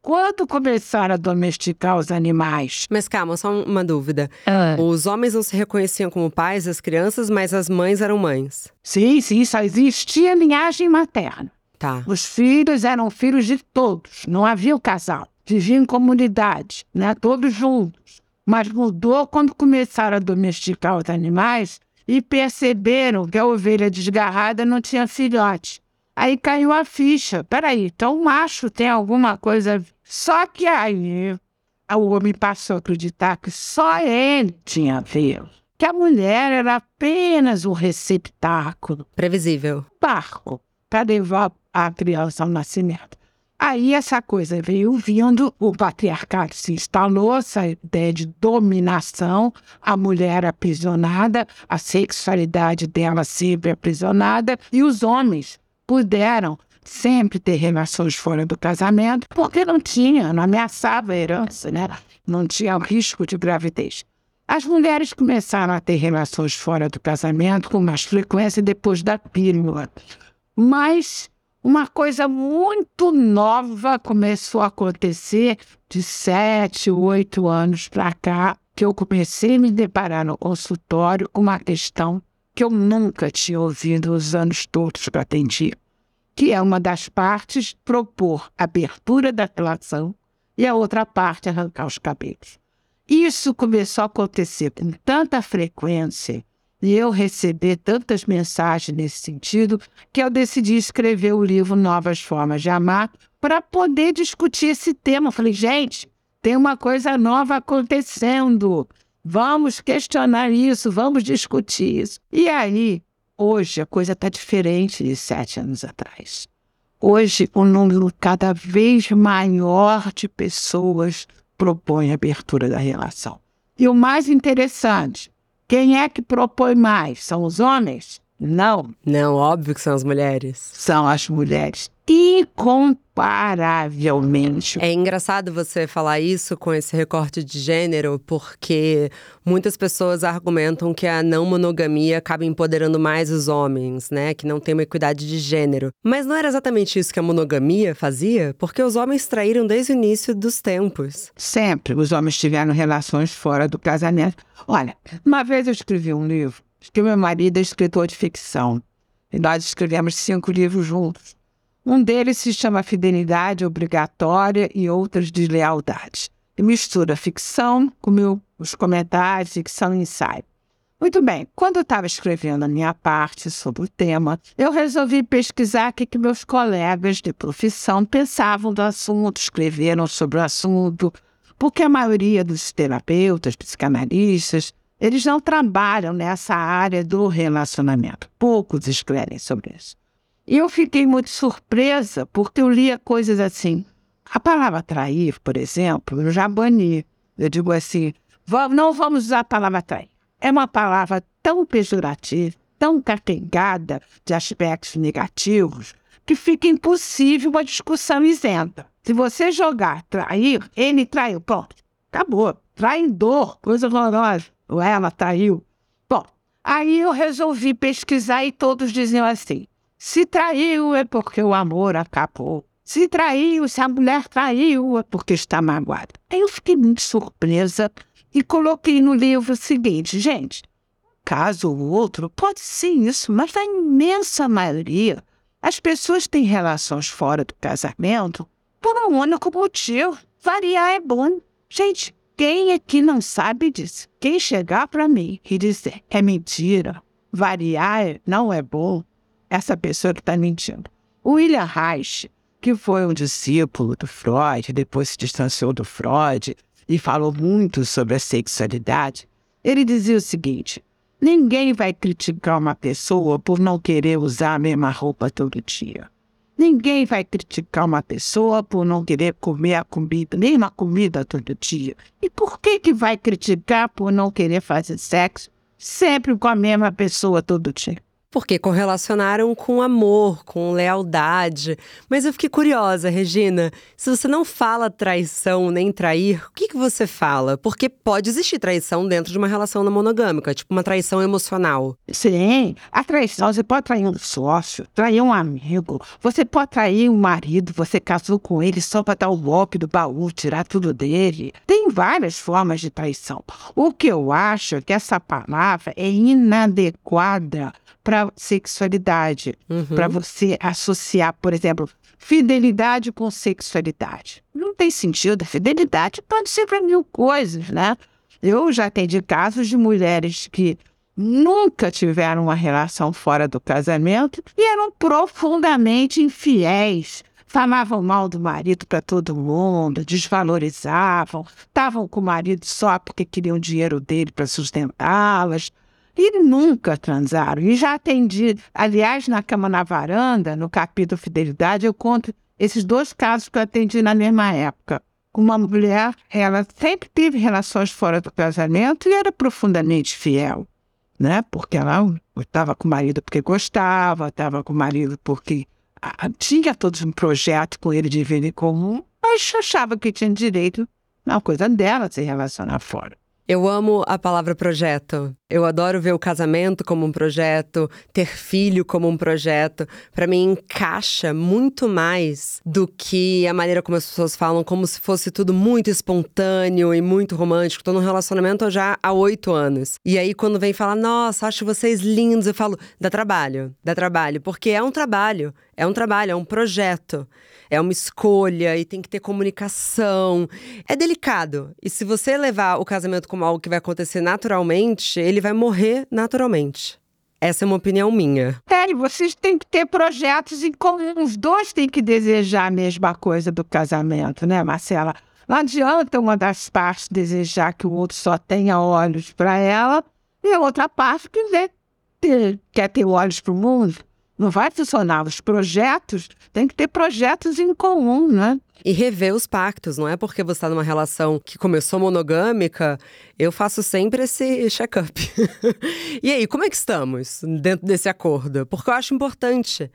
quando 0.02 0.48
começaram 0.48 1.14
a 1.14 1.18
domesticar 1.18 1.98
os 1.98 2.12
animais? 2.12 2.88
Mas 2.90 3.08
calma, 3.08 3.38
só 3.38 3.64
uma 3.64 3.84
dúvida. 3.84 4.30
Ah. 4.46 4.76
Os 4.80 5.06
homens 5.06 5.34
não 5.34 5.44
se 5.44 5.56
reconheciam 5.56 6.10
como 6.10 6.30
pais 6.30 6.66
das 6.66 6.82
crianças, 6.82 7.30
mas 7.30 7.54
as 7.54 7.70
mães 7.70 8.02
eram 8.02 8.18
mães. 8.18 8.68
Sim, 8.84 9.22
sim, 9.22 9.46
só 9.46 9.62
existia 9.62 10.34
linhagem 10.34 10.90
materna. 10.90 11.52
Tá. 11.78 12.04
Os 12.06 12.26
filhos 12.26 12.84
eram 12.84 13.10
filhos 13.10 13.46
de 13.46 13.58
todos, 13.58 14.26
não 14.28 14.46
havia 14.46 14.76
o 14.76 14.80
casal. 14.80 15.28
Viviam 15.46 15.84
em 15.84 15.86
comunidade, 15.86 16.86
né? 16.94 17.16
todos 17.16 17.54
juntos. 17.54 18.22
Mas 18.46 18.70
mudou 18.70 19.26
quando 19.28 19.56
começaram 19.56 20.18
a 20.18 20.20
domesticar 20.20 20.98
os 20.98 21.10
animais 21.10 21.80
e 22.08 22.22
perceberam 22.22 23.28
que 23.28 23.38
a 23.38 23.46
ovelha 23.46 23.90
desgarrada 23.90 24.66
não 24.66 24.82
tinha 24.82 25.08
filhote. 25.08 25.82
Aí 26.16 26.38
caiu 26.38 26.72
a 26.72 26.84
ficha. 26.84 27.44
Peraí, 27.44 27.86
então 27.86 28.20
o 28.20 28.24
macho 28.24 28.70
tem 28.70 28.90
alguma 28.90 29.38
coisa. 29.38 29.84
Só 30.04 30.46
que 30.46 30.68
aí 30.68 31.38
o 31.92 32.10
homem 32.10 32.34
passou 32.34 32.76
a 32.76 32.80
acreditar 32.80 33.38
que 33.38 33.52
só 33.52 34.00
ele 34.00 34.56
tinha 34.66 35.02
ver. 35.02 35.44
Que 35.78 35.86
a 35.86 35.94
mulher 35.94 36.52
era 36.52 36.76
apenas 36.76 37.66
um 37.66 37.74
receptáculo. 37.74 39.06
Previsível. 39.16 39.86
Barco 40.00 40.62
para 40.92 41.08
levar 41.08 41.52
a 41.74 41.90
criança 41.90 42.44
ao 42.44 42.50
nascimento. 42.50 43.18
Aí 43.58 43.94
essa 43.94 44.22
coisa 44.22 44.62
veio 44.62 44.92
vindo, 44.94 45.54
o 45.60 45.72
patriarcado 45.72 46.54
se 46.54 46.74
instalou, 46.74 47.36
essa 47.36 47.68
ideia 47.68 48.12
de 48.12 48.26
dominação, 48.26 49.54
a 49.80 49.96
mulher 49.96 50.44
aprisionada, 50.44 51.48
a 51.70 51.78
sexualidade 51.78 52.88
dela 52.88 53.24
sempre 53.24 53.70
aprisionada, 53.70 54.58
e 54.74 54.82
os 54.82 55.04
homens 55.04 55.60
puderam 55.92 56.58
sempre 56.86 57.38
ter 57.38 57.58
relações 57.58 58.16
fora 58.16 58.46
do 58.46 58.58
casamento, 58.58 59.28
porque 59.36 59.66
não 59.66 59.78
tinha, 59.78 60.32
não 60.32 60.44
ameaçava 60.44 61.12
a 61.12 61.18
herança, 61.18 61.70
né? 61.70 61.90
não 62.26 62.48
tinha 62.48 62.78
risco 62.78 63.28
de 63.28 63.38
gravidez. 63.38 64.06
As 64.48 64.64
mulheres 64.64 65.12
começaram 65.12 65.74
a 65.74 65.82
ter 65.82 65.98
relações 65.98 66.54
fora 66.56 66.88
do 66.88 66.98
casamento 66.98 67.70
com 67.70 67.82
mais 67.82 68.06
frequência 68.06 68.62
depois 68.62 69.04
da 69.04 69.20
pílula. 69.20 69.90
Mas 70.56 71.30
uma 71.62 71.86
coisa 71.88 72.26
muito 72.26 73.12
nova 73.12 74.00
começou 74.00 74.62
a 74.62 74.68
acontecer 74.68 75.58
de 75.90 76.02
sete, 76.02 76.90
oito 76.90 77.50
anos 77.50 77.90
para 77.90 78.14
cá, 78.14 78.56
que 78.74 78.86
eu 78.86 78.94
comecei 78.94 79.56
a 79.56 79.60
me 79.60 79.70
deparar 79.70 80.24
no 80.24 80.38
consultório 80.38 81.28
com 81.28 81.42
uma 81.42 81.60
questão 81.60 82.24
que 82.54 82.64
eu 82.64 82.70
nunca 82.70 83.32
tinha 83.32 83.60
ouvido 83.60 84.14
os 84.14 84.36
anos 84.36 84.66
todos 84.66 85.08
que 85.08 85.18
atendi 85.18 85.74
que 86.36 86.52
é 86.52 86.62
uma 86.62 86.80
das 86.80 87.10
partes 87.10 87.76
propor 87.86 88.52
abertura 88.58 89.32
da 89.32 89.50
relação 89.56 90.16
e 90.58 90.66
a 90.66 90.74
outra 90.74 91.06
parte 91.06 91.50
arrancar 91.50 91.86
os 91.86 91.98
cabelos. 91.98 92.60
Isso 93.08 93.54
começou 93.54 94.04
a 94.04 94.06
acontecer 94.06 94.72
com 94.72 94.92
tanta 95.04 95.42
frequência 95.42 96.44
e 96.82 96.94
eu 96.94 97.10
receber 97.10 97.76
tantas 97.78 98.26
mensagens 98.26 98.96
nesse 98.96 99.20
sentido 99.20 99.80
que 100.12 100.22
eu 100.24 100.30
decidi 100.30 100.76
escrever 100.76 101.34
o 101.34 101.44
livro 101.44 101.76
Novas 101.76 102.22
Formas 102.22 102.62
de 102.62 102.70
Amar 102.70 103.12
para 103.40 103.62
poder 103.62 104.14
discutir 104.14 104.68
esse 104.68 104.94
tema. 104.94 105.28
Eu 105.28 105.32
falei, 105.32 105.54
gente, 105.54 106.10
tem 106.42 106.56
uma 106.56 106.76
coisa 106.76 107.18
nova 107.18 107.58
acontecendo. 107.58 108.88
Vamos 109.24 109.82
questionar 109.82 110.52
isso, 110.52 110.92
vamos 110.92 111.24
discutir 111.24 112.02
isso. 112.02 112.20
E 112.32 112.50
aí 112.50 113.04
Hoje 113.44 113.82
a 113.82 113.88
coisa 113.88 114.12
está 114.12 114.30
diferente 114.30 115.04
de 115.04 115.16
sete 115.16 115.60
anos 115.60 115.84
atrás. 115.84 116.48
Hoje, 117.00 117.50
um 117.56 117.66
número 117.66 118.14
cada 118.20 118.54
vez 118.54 119.10
maior 119.10 120.14
de 120.14 120.30
pessoas 120.30 121.28
propõe 121.58 122.12
a 122.12 122.14
abertura 122.14 122.70
da 122.70 122.78
relação. 122.78 123.40
E 123.80 123.88
o 123.88 123.96
mais 123.96 124.30
interessante, 124.30 125.32
quem 125.68 125.98
é 125.98 126.08
que 126.08 126.22
propõe 126.22 126.76
mais? 126.76 127.24
São 127.24 127.44
os 127.44 127.60
homens? 127.60 128.22
Não. 128.44 128.90
Não, 129.06 129.36
óbvio 129.36 129.76
que 129.76 129.82
são 129.82 129.94
as 129.94 130.04
mulheres. 130.04 130.72
São 130.74 131.08
as 131.08 131.30
mulheres 131.30 131.92
incomparavelmente. 132.12 134.78
É 134.82 134.92
engraçado 134.92 135.54
você 135.54 135.86
falar 135.88 136.20
isso 136.20 136.58
com 136.58 136.74
esse 136.74 136.98
recorte 136.98 137.44
de 137.44 137.60
gênero, 137.60 138.20
porque 138.26 139.12
muitas 139.46 139.78
pessoas 139.78 140.24
argumentam 140.24 140.92
que 140.94 141.06
a 141.08 141.22
não 141.24 141.46
monogamia 141.46 142.18
acaba 142.18 142.44
empoderando 142.44 143.00
mais 143.00 143.30
os 143.30 143.48
homens, 143.48 144.10
né? 144.10 144.34
Que 144.34 144.48
não 144.48 144.60
tem 144.60 144.74
uma 144.74 144.84
equidade 144.84 145.26
de 145.28 145.40
gênero. 145.40 145.92
Mas 146.04 146.26
não 146.26 146.36
era 146.36 146.48
exatamente 146.48 146.98
isso 147.00 147.14
que 147.14 147.20
a 147.20 147.24
monogamia 147.24 147.96
fazia? 147.96 148.54
Porque 148.58 148.84
os 148.84 148.96
homens 148.96 149.28
traíram 149.28 149.66
desde 149.66 149.94
o 149.94 149.96
início 149.96 150.36
dos 150.36 150.60
tempos. 150.62 151.32
Sempre 151.38 151.94
os 151.94 152.12
homens 152.12 152.38
tiveram 152.38 152.74
relações 152.74 153.32
fora 153.32 153.70
do 153.70 153.80
casamento. 153.80 154.44
Olha, 154.68 154.96
uma 155.26 155.44
vez 155.44 155.66
eu 155.68 155.74
escrevi 155.74 156.14
um 156.14 156.28
livro, 156.28 156.62
que 156.90 157.02
meu 157.02 157.18
marido 157.18 157.58
é 157.58 157.62
escritor 157.62 158.08
de 158.08 158.16
ficção. 158.16 158.82
E 159.32 159.40
nós 159.40 159.64
escrevemos 159.64 160.16
cinco 160.16 160.52
livros 160.52 160.86
juntos. 160.86 161.36
Um 161.86 162.02
deles 162.02 162.38
se 162.38 162.54
chama 162.54 162.84
Fidelidade 162.84 163.66
Obrigatória 163.66 164.70
e 164.74 164.90
Outras 164.90 165.32
Deslealdades. 165.32 166.30
E 166.58 166.62
mistura 166.62 167.16
ficção 167.16 167.92
com 168.02 168.12
meu, 168.12 168.42
os 168.58 168.76
comentários, 168.76 169.54
ficção 169.54 169.94
e 169.94 170.00
ensaio. 170.00 170.44
Muito 171.00 171.20
bem, 171.20 171.48
quando 171.56 171.78
eu 171.78 171.82
estava 171.82 172.06
escrevendo 172.06 172.62
a 172.62 172.68
minha 172.68 172.94
parte 172.94 173.50
sobre 173.50 173.82
o 173.82 173.88
tema, 173.88 174.40
eu 174.56 174.72
resolvi 174.72 175.24
pesquisar 175.24 175.90
o 175.90 175.94
que, 175.94 176.06
que 176.06 176.20
meus 176.20 176.44
colegas 176.44 177.18
de 177.18 177.34
profissão 177.34 178.06
pensavam 178.06 178.72
do 178.72 178.84
assunto, 178.84 179.42
escreveram 179.42 180.06
sobre 180.06 180.38
o 180.38 180.44
assunto, 180.44 181.12
porque 181.58 181.82
a 181.82 181.90
maioria 181.90 182.44
dos 182.44 182.72
terapeutas, 182.72 183.56
psicanalistas, 183.56 184.72
eles 185.02 185.26
não 185.26 185.40
trabalham 185.40 186.14
nessa 186.14 186.54
área 186.54 187.04
do 187.04 187.26
relacionamento. 187.26 188.30
Poucos 188.38 188.88
escrevem 188.88 189.40
sobre 189.40 189.74
isso. 189.76 189.98
E 190.46 190.60
eu 190.60 190.70
fiquei 190.70 191.08
muito 191.08 191.32
surpresa, 191.32 192.28
porque 192.28 192.62
eu 192.62 192.70
lia 192.70 193.00
coisas 193.00 193.40
assim. 193.40 193.84
A 194.30 194.40
palavra 194.40 194.84
trair, 194.84 195.40
por 195.40 195.58
exemplo, 195.58 196.22
eu 196.22 196.30
já 196.30 196.48
bani. 196.48 197.04
Eu 197.36 197.50
digo 197.50 197.72
assim: 197.72 198.14
não 198.70 198.94
vamos 198.94 199.26
usar 199.26 199.40
a 199.40 199.44
palavra 199.44 199.82
trair. 199.82 200.10
É 200.40 200.52
uma 200.52 200.68
palavra 200.68 201.24
tão 201.42 201.66
pejorativa, 201.66 202.56
tão 202.78 203.02
carregada 203.02 204.02
de 204.24 204.34
aspectos 204.36 204.96
negativos, 204.98 205.96
que 206.26 206.36
fica 206.36 206.68
impossível 206.68 207.50
uma 207.50 207.64
discussão 207.64 208.24
isenta. 208.24 208.86
Se 209.02 209.14
você 209.14 209.52
jogar 209.52 210.04
trair, 210.04 210.62
ele 210.76 211.08
traiu, 211.08 211.42
pronto, 211.42 211.76
acabou. 212.12 212.56
Traidor, 212.76 213.58
coisa 213.62 213.88
horrorosa. 213.88 214.46
Ou 214.72 214.82
ela 214.82 215.12
traiu. 215.12 215.64
Bom, 216.10 216.26
aí 216.64 217.02
eu 217.02 217.12
resolvi 217.12 217.74
pesquisar 217.74 218.46
e 218.46 218.52
todos 218.52 218.94
diziam 218.94 219.26
assim: 219.26 219.68
se 219.98 220.26
traiu 220.26 220.96
é 220.96 221.04
porque 221.04 221.44
o 221.44 221.54
amor 221.54 221.98
acabou. 221.98 222.66
Se 222.84 223.08
traiu, 223.08 223.68
se 223.68 223.82
a 223.82 223.88
mulher 223.88 224.28
traiu 224.28 224.98
é 224.98 225.04
porque 225.04 225.34
está 225.34 225.62
magoada. 225.62 226.14
Aí 226.30 226.40
eu 226.40 226.48
fiquei 226.48 226.76
muito 226.76 227.02
surpresa 227.02 227.92
e 228.34 228.42
coloquei 228.42 229.02
no 229.02 229.14
livro 229.14 229.54
o 229.54 229.58
seguinte, 229.58 230.18
gente, 230.20 230.64
caso 231.24 231.70
ou 231.70 231.78
outro, 231.90 232.30
pode 232.30 232.62
ser 232.62 232.90
isso, 232.90 233.32
mas 233.32 233.54
na 233.54 233.64
imensa 233.64 234.48
maioria, 234.48 235.24
as 235.62 235.80
pessoas 235.80 236.28
têm 236.28 236.44
relações 236.44 237.08
fora 237.08 237.44
do 237.44 237.54
casamento 237.56 238.48
por 238.80 238.96
um 239.08 239.20
único 239.20 239.52
motivo. 239.54 240.18
Variar 240.42 240.94
é 240.94 241.00
bom. 241.00 241.40
Gente, 241.70 242.16
quem 242.42 242.74
aqui 242.74 243.04
não 243.04 243.22
sabe 243.22 243.70
disso? 243.70 244.08
Quem 244.20 244.40
chegar 244.40 244.88
para 244.88 245.08
mim 245.08 245.40
e 245.48 245.60
dizer 245.60 246.02
é 246.10 246.24
mentira, 246.24 247.00
variar 247.32 248.20
não 248.26 248.52
é 248.52 248.64
bom, 248.64 249.04
essa 249.48 249.78
pessoa 249.78 250.12
que 250.12 250.22
está 250.22 250.36
mentindo. 250.36 250.90
William 251.24 251.66
Reich, 251.66 252.32
que 252.60 252.74
foi 252.74 253.06
um 253.06 253.14
discípulo 253.14 253.96
do 253.96 254.08
Freud, 254.08 254.74
depois 254.74 255.10
se 255.10 255.18
distanciou 255.20 255.72
do 255.72 255.86
Freud 255.86 256.58
e 256.90 256.98
falou 256.98 257.32
muito 257.32 257.86
sobre 257.86 258.16
a 258.16 258.20
sexualidade, 258.20 259.30
ele 259.64 259.86
dizia 259.86 260.18
o 260.18 260.22
seguinte: 260.22 260.84
ninguém 261.22 261.74
vai 261.74 261.94
criticar 261.94 262.58
uma 262.58 262.74
pessoa 262.74 263.38
por 263.38 263.60
não 263.60 263.78
querer 263.78 264.18
usar 264.18 264.56
a 264.56 264.60
mesma 264.60 264.90
roupa 264.90 265.30
todo 265.30 265.62
dia. 265.62 266.10
Ninguém 266.62 267.06
vai 267.06 267.24
criticar 267.24 267.86
uma 267.86 268.04
pessoa 268.04 268.62
por 268.62 268.86
não 268.86 269.04
querer 269.04 269.34
comer 269.34 269.74
a 269.74 269.84
comida, 269.84 270.38
mesma 270.38 270.70
comida 270.70 271.26
todo 271.26 271.58
dia. 271.60 271.96
E 272.22 272.30
por 272.30 272.60
que 272.60 272.80
que 272.80 272.94
vai 272.94 273.18
criticar 273.18 273.90
por 273.90 274.12
não 274.12 274.30
querer 274.30 274.62
fazer 274.62 275.00
sexo 275.00 275.50
sempre 275.76 276.38
com 276.38 276.48
a 276.48 276.56
mesma 276.56 276.92
pessoa 276.92 277.42
todo 277.42 277.74
dia? 277.74 277.98
Porque 278.32 278.58
correlacionaram 278.58 279.54
com 279.54 279.82
amor, 279.82 280.44
com 280.46 280.72
lealdade. 280.72 281.78
Mas 282.10 282.24
eu 282.24 282.32
fiquei 282.32 282.50
curiosa, 282.50 283.10
Regina, 283.10 283.72
se 283.98 284.10
você 284.10 284.28
não 284.28 284.46
fala 284.46 284.90
traição 284.90 285.70
nem 285.70 285.92
trair, 285.92 286.42
o 286.48 286.52
que, 286.54 286.70
que 286.70 286.78
você 286.78 287.06
fala? 287.06 287.58
Porque 287.58 287.90
pode 287.90 288.30
existir 288.30 288.58
traição 288.58 289.06
dentro 289.06 289.32
de 289.32 289.38
uma 289.38 289.48
relação 289.48 289.84
não 289.84 289.92
monogâmica, 289.92 290.54
tipo 290.54 290.74
uma 290.74 290.84
traição 290.84 291.22
emocional. 291.22 291.98
Sim, 292.10 292.76
a 292.90 293.04
traição, 293.04 293.52
você 293.52 293.64
pode 293.64 293.84
trair 293.84 294.08
um 294.08 294.18
sócio, 294.18 294.88
trair 294.96 295.22
um 295.22 295.34
amigo, 295.34 296.02
você 296.22 296.46
pode 296.46 296.72
trair 296.72 297.10
um 297.10 297.18
marido, 297.18 297.74
você 297.76 298.00
casou 298.00 298.40
com 298.40 298.64
ele 298.64 298.80
só 298.82 299.04
para 299.04 299.16
dar 299.16 299.30
o 299.30 299.38
golpe 299.38 299.78
do 299.78 299.88
baú, 299.88 300.32
tirar 300.32 300.64
tudo 300.64 300.94
dele. 300.94 301.52
Tem 301.68 301.90
várias 301.90 302.40
formas 302.40 302.80
de 302.80 302.90
traição. 302.90 303.44
O 303.76 303.92
que 303.92 304.08
eu 304.08 304.32
acho 304.32 304.76
é 304.76 304.82
que 304.82 304.94
essa 304.94 305.20
palavra 305.20 305.94
é 305.98 306.10
inadequada 306.10 307.74
para 308.04 308.21
sexualidade, 308.36 309.56
uhum. 309.70 309.86
para 309.86 310.08
você 310.08 310.58
associar, 310.60 311.34
por 311.42 311.54
exemplo, 311.54 311.90
fidelidade 312.18 313.12
com 313.12 313.30
sexualidade. 313.32 314.44
Não 314.54 314.76
tem 314.76 314.92
sentido. 314.92 315.44
A 315.44 315.46
fidelidade 315.46 316.22
pode 316.22 316.50
ser 316.50 316.66
para 316.66 316.82
mil 316.82 317.04
coisas, 317.04 317.70
né? 317.70 317.98
Eu 318.42 318.72
já 318.72 318.88
atendi 318.88 319.22
casos 319.22 319.68
de 319.68 319.78
mulheres 319.78 320.48
que 320.52 320.78
nunca 321.16 321.92
tiveram 321.92 322.44
uma 322.44 322.56
relação 322.56 323.12
fora 323.14 323.48
do 323.48 323.60
casamento 323.60 324.42
e 324.58 324.72
eram 324.72 324.92
profundamente 324.92 326.22
infiéis. 326.22 327.24
Falavam 327.46 328.02
mal 328.02 328.30
do 328.30 328.40
marido 328.40 328.88
para 328.88 329.02
todo 329.02 329.36
mundo, 329.36 330.06
desvalorizavam, 330.06 331.46
estavam 331.60 332.08
com 332.08 332.22
o 332.22 332.24
marido 332.24 332.66
só 332.66 332.98
porque 332.98 333.26
queriam 333.26 333.60
dinheiro 333.60 334.00
dele 334.00 334.32
para 334.32 334.48
sustentá-las 334.48 335.70
e 336.16 336.40
nunca 336.40 336.98
transaram. 336.98 337.62
E 337.62 337.76
já 337.76 337.94
atendi, 337.94 338.58
aliás, 338.74 339.28
na 339.28 339.42
cama 339.42 339.70
na 339.70 339.84
varanda, 339.84 340.56
no 340.56 340.70
capítulo 340.70 341.20
Fidelidade, 341.20 341.86
eu 341.86 341.94
conto 341.94 342.34
esses 342.60 342.84
dois 342.84 343.14
casos 343.14 343.50
que 343.50 343.58
eu 343.58 343.64
atendi 343.64 344.02
na 344.02 344.14
mesma 344.14 344.54
época. 344.54 345.02
Uma 345.34 345.58
mulher, 345.58 346.14
ela 346.30 346.66
sempre 346.76 347.10
teve 347.10 347.38
relações 347.38 347.90
fora 347.90 348.20
do 348.20 348.32
casamento 348.32 349.08
e 349.08 349.14
era 349.14 349.32
profundamente 349.32 350.16
fiel, 350.16 350.68
né? 351.18 351.42
Porque 351.50 351.78
ela 351.78 352.14
estava 352.38 352.76
com 352.76 352.88
o 352.88 352.92
marido 352.92 353.22
porque 353.22 353.42
gostava, 353.42 354.28
estava 354.28 354.64
com 354.64 354.74
o 354.74 354.76
marido 354.76 355.18
porque 355.24 355.66
tinha 356.38 356.76
todos 356.76 357.02
um 357.02 357.12
projeto 357.12 357.80
com 357.80 357.94
ele 357.94 358.10
de 358.10 358.24
vida 358.24 358.46
em 358.46 358.52
comum, 358.52 359.04
mas 359.24 359.54
achava 359.58 359.98
que 359.98 360.12
tinha 360.12 360.30
direito 360.30 360.88
na 361.26 361.40
coisa 361.40 361.70
dela 361.70 362.12
se 362.12 362.22
relacionar 362.22 362.80
fora. 362.80 363.16
Eu 363.54 363.68
amo 363.68 364.02
a 364.08 364.18
palavra 364.18 364.56
projeto. 364.56 365.36
Eu 365.50 365.66
adoro 365.66 366.00
ver 366.00 366.14
o 366.14 366.18
casamento 366.18 366.86
como 366.86 367.06
um 367.06 367.12
projeto, 367.12 367.92
ter 368.14 368.26
filho 368.26 368.86
como 368.86 369.10
um 369.10 369.18
projeto. 369.18 369.86
Para 370.16 370.26
mim, 370.26 370.52
encaixa 370.52 371.34
muito 371.34 371.86
mais 371.86 372.62
do 372.66 372.88
que 372.88 373.46
a 373.46 373.54
maneira 373.54 373.82
como 373.82 373.98
as 373.98 374.06
pessoas 374.06 374.38
falam, 374.38 374.64
como 374.64 374.88
se 374.88 375.02
fosse 375.02 375.30
tudo 375.30 375.54
muito 375.54 375.90
espontâneo 375.90 376.94
e 376.94 377.02
muito 377.02 377.36
romântico. 377.36 377.84
Tô 377.84 377.92
num 377.92 378.00
relacionamento 378.00 378.72
já 378.72 378.98
há 379.04 379.12
oito 379.12 379.52
anos. 379.52 379.96
E 380.06 380.18
aí, 380.18 380.34
quando 380.34 380.58
vem 380.58 380.72
falar, 380.72 380.96
nossa, 380.96 381.46
acho 381.46 381.66
vocês 381.66 382.00
lindos, 382.00 382.48
eu 382.48 382.54
falo, 382.54 382.80
dá 383.02 383.10
trabalho, 383.10 383.76
dá 383.84 383.94
trabalho. 383.94 384.40
Porque 384.40 384.70
é 384.70 384.82
um 384.82 384.92
trabalho, 384.92 385.54
é 385.76 385.86
um 385.86 385.92
trabalho, 385.92 386.32
é 386.32 386.36
um 386.38 386.46
projeto 386.46 387.28
é 387.72 387.80
uma 387.80 387.94
escolha 387.94 388.78
e 388.78 388.84
tem 388.84 389.02
que 389.02 389.08
ter 389.08 389.22
comunicação. 389.22 390.48
É 390.86 390.94
delicado. 390.94 391.74
E 391.82 391.90
se 391.90 392.04
você 392.04 392.38
levar 392.38 392.76
o 392.76 392.84
casamento 392.84 393.30
como 393.30 393.46
algo 393.46 393.62
que 393.62 393.70
vai 393.70 393.78
acontecer 393.78 394.20
naturalmente, 394.20 395.22
ele 395.22 395.40
vai 395.40 395.54
morrer 395.54 396.06
naturalmente. 396.12 397.00
Essa 397.40 397.64
é 397.64 397.66
uma 397.66 397.78
opinião 397.78 398.12
minha. 398.12 398.62
É, 398.70 398.94
vocês 398.94 399.34
têm 399.34 399.58
que 399.58 399.66
ter 399.66 399.86
projetos 399.86 400.64
em 400.64 400.74
comum. 400.74 401.24
Os 401.24 401.38
dois 401.38 401.72
têm 401.72 401.88
que 401.88 402.02
desejar 402.02 402.68
a 402.68 402.72
mesma 402.72 403.16
coisa 403.16 403.52
do 403.52 403.64
casamento, 403.64 404.46
né, 404.46 404.62
Marcela? 404.64 405.16
Não 405.48 405.56
adianta 405.56 406.20
uma 406.20 406.36
das 406.36 406.70
partes 406.70 407.08
desejar 407.10 407.74
que 407.74 407.88
o 407.88 407.92
outro 407.92 408.18
só 408.18 408.38
tenha 408.38 408.80
olhos 408.80 409.32
para 409.32 409.58
ela 409.58 410.04
e 410.44 410.54
a 410.54 410.60
outra 410.60 410.90
parte 410.90 411.30
quiser 411.30 411.72
ter, 412.20 412.60
quer 412.72 412.90
ter 412.90 413.06
olhos 413.06 413.40
para 413.40 413.54
o 413.54 413.56
mundo. 413.56 413.96
Não 414.42 414.50
vai 414.50 414.72
funcionar. 414.72 415.28
Os 415.28 415.40
projetos, 415.40 416.28
tem 416.52 416.68
que 416.68 416.74
ter 416.74 416.88
projetos 416.88 417.60
em 417.60 417.76
comum, 417.76 418.28
né? 418.28 418.60
E 418.84 418.92
rever 418.92 419.36
os 419.36 419.46
pactos, 419.46 420.00
não 420.00 420.08
é 420.08 420.18
porque 420.18 420.44
você 420.44 420.58
está 420.58 420.68
numa 420.68 420.82
relação 420.82 421.40
que 421.40 421.60
começou 421.60 422.00
monogâmica, 422.00 422.98
eu 423.38 423.52
faço 423.52 423.84
sempre 423.84 424.24
esse 424.24 424.68
check-up. 424.72 425.14
e 426.24 426.32
aí, 426.32 426.48
como 426.48 426.64
é 426.64 426.70
que 426.72 426.76
estamos 426.76 427.42
dentro 427.62 427.86
desse 427.86 428.10
acordo? 428.10 428.66
Porque 428.66 428.90
eu 428.90 428.96
acho 428.96 429.14
importante. 429.14 429.92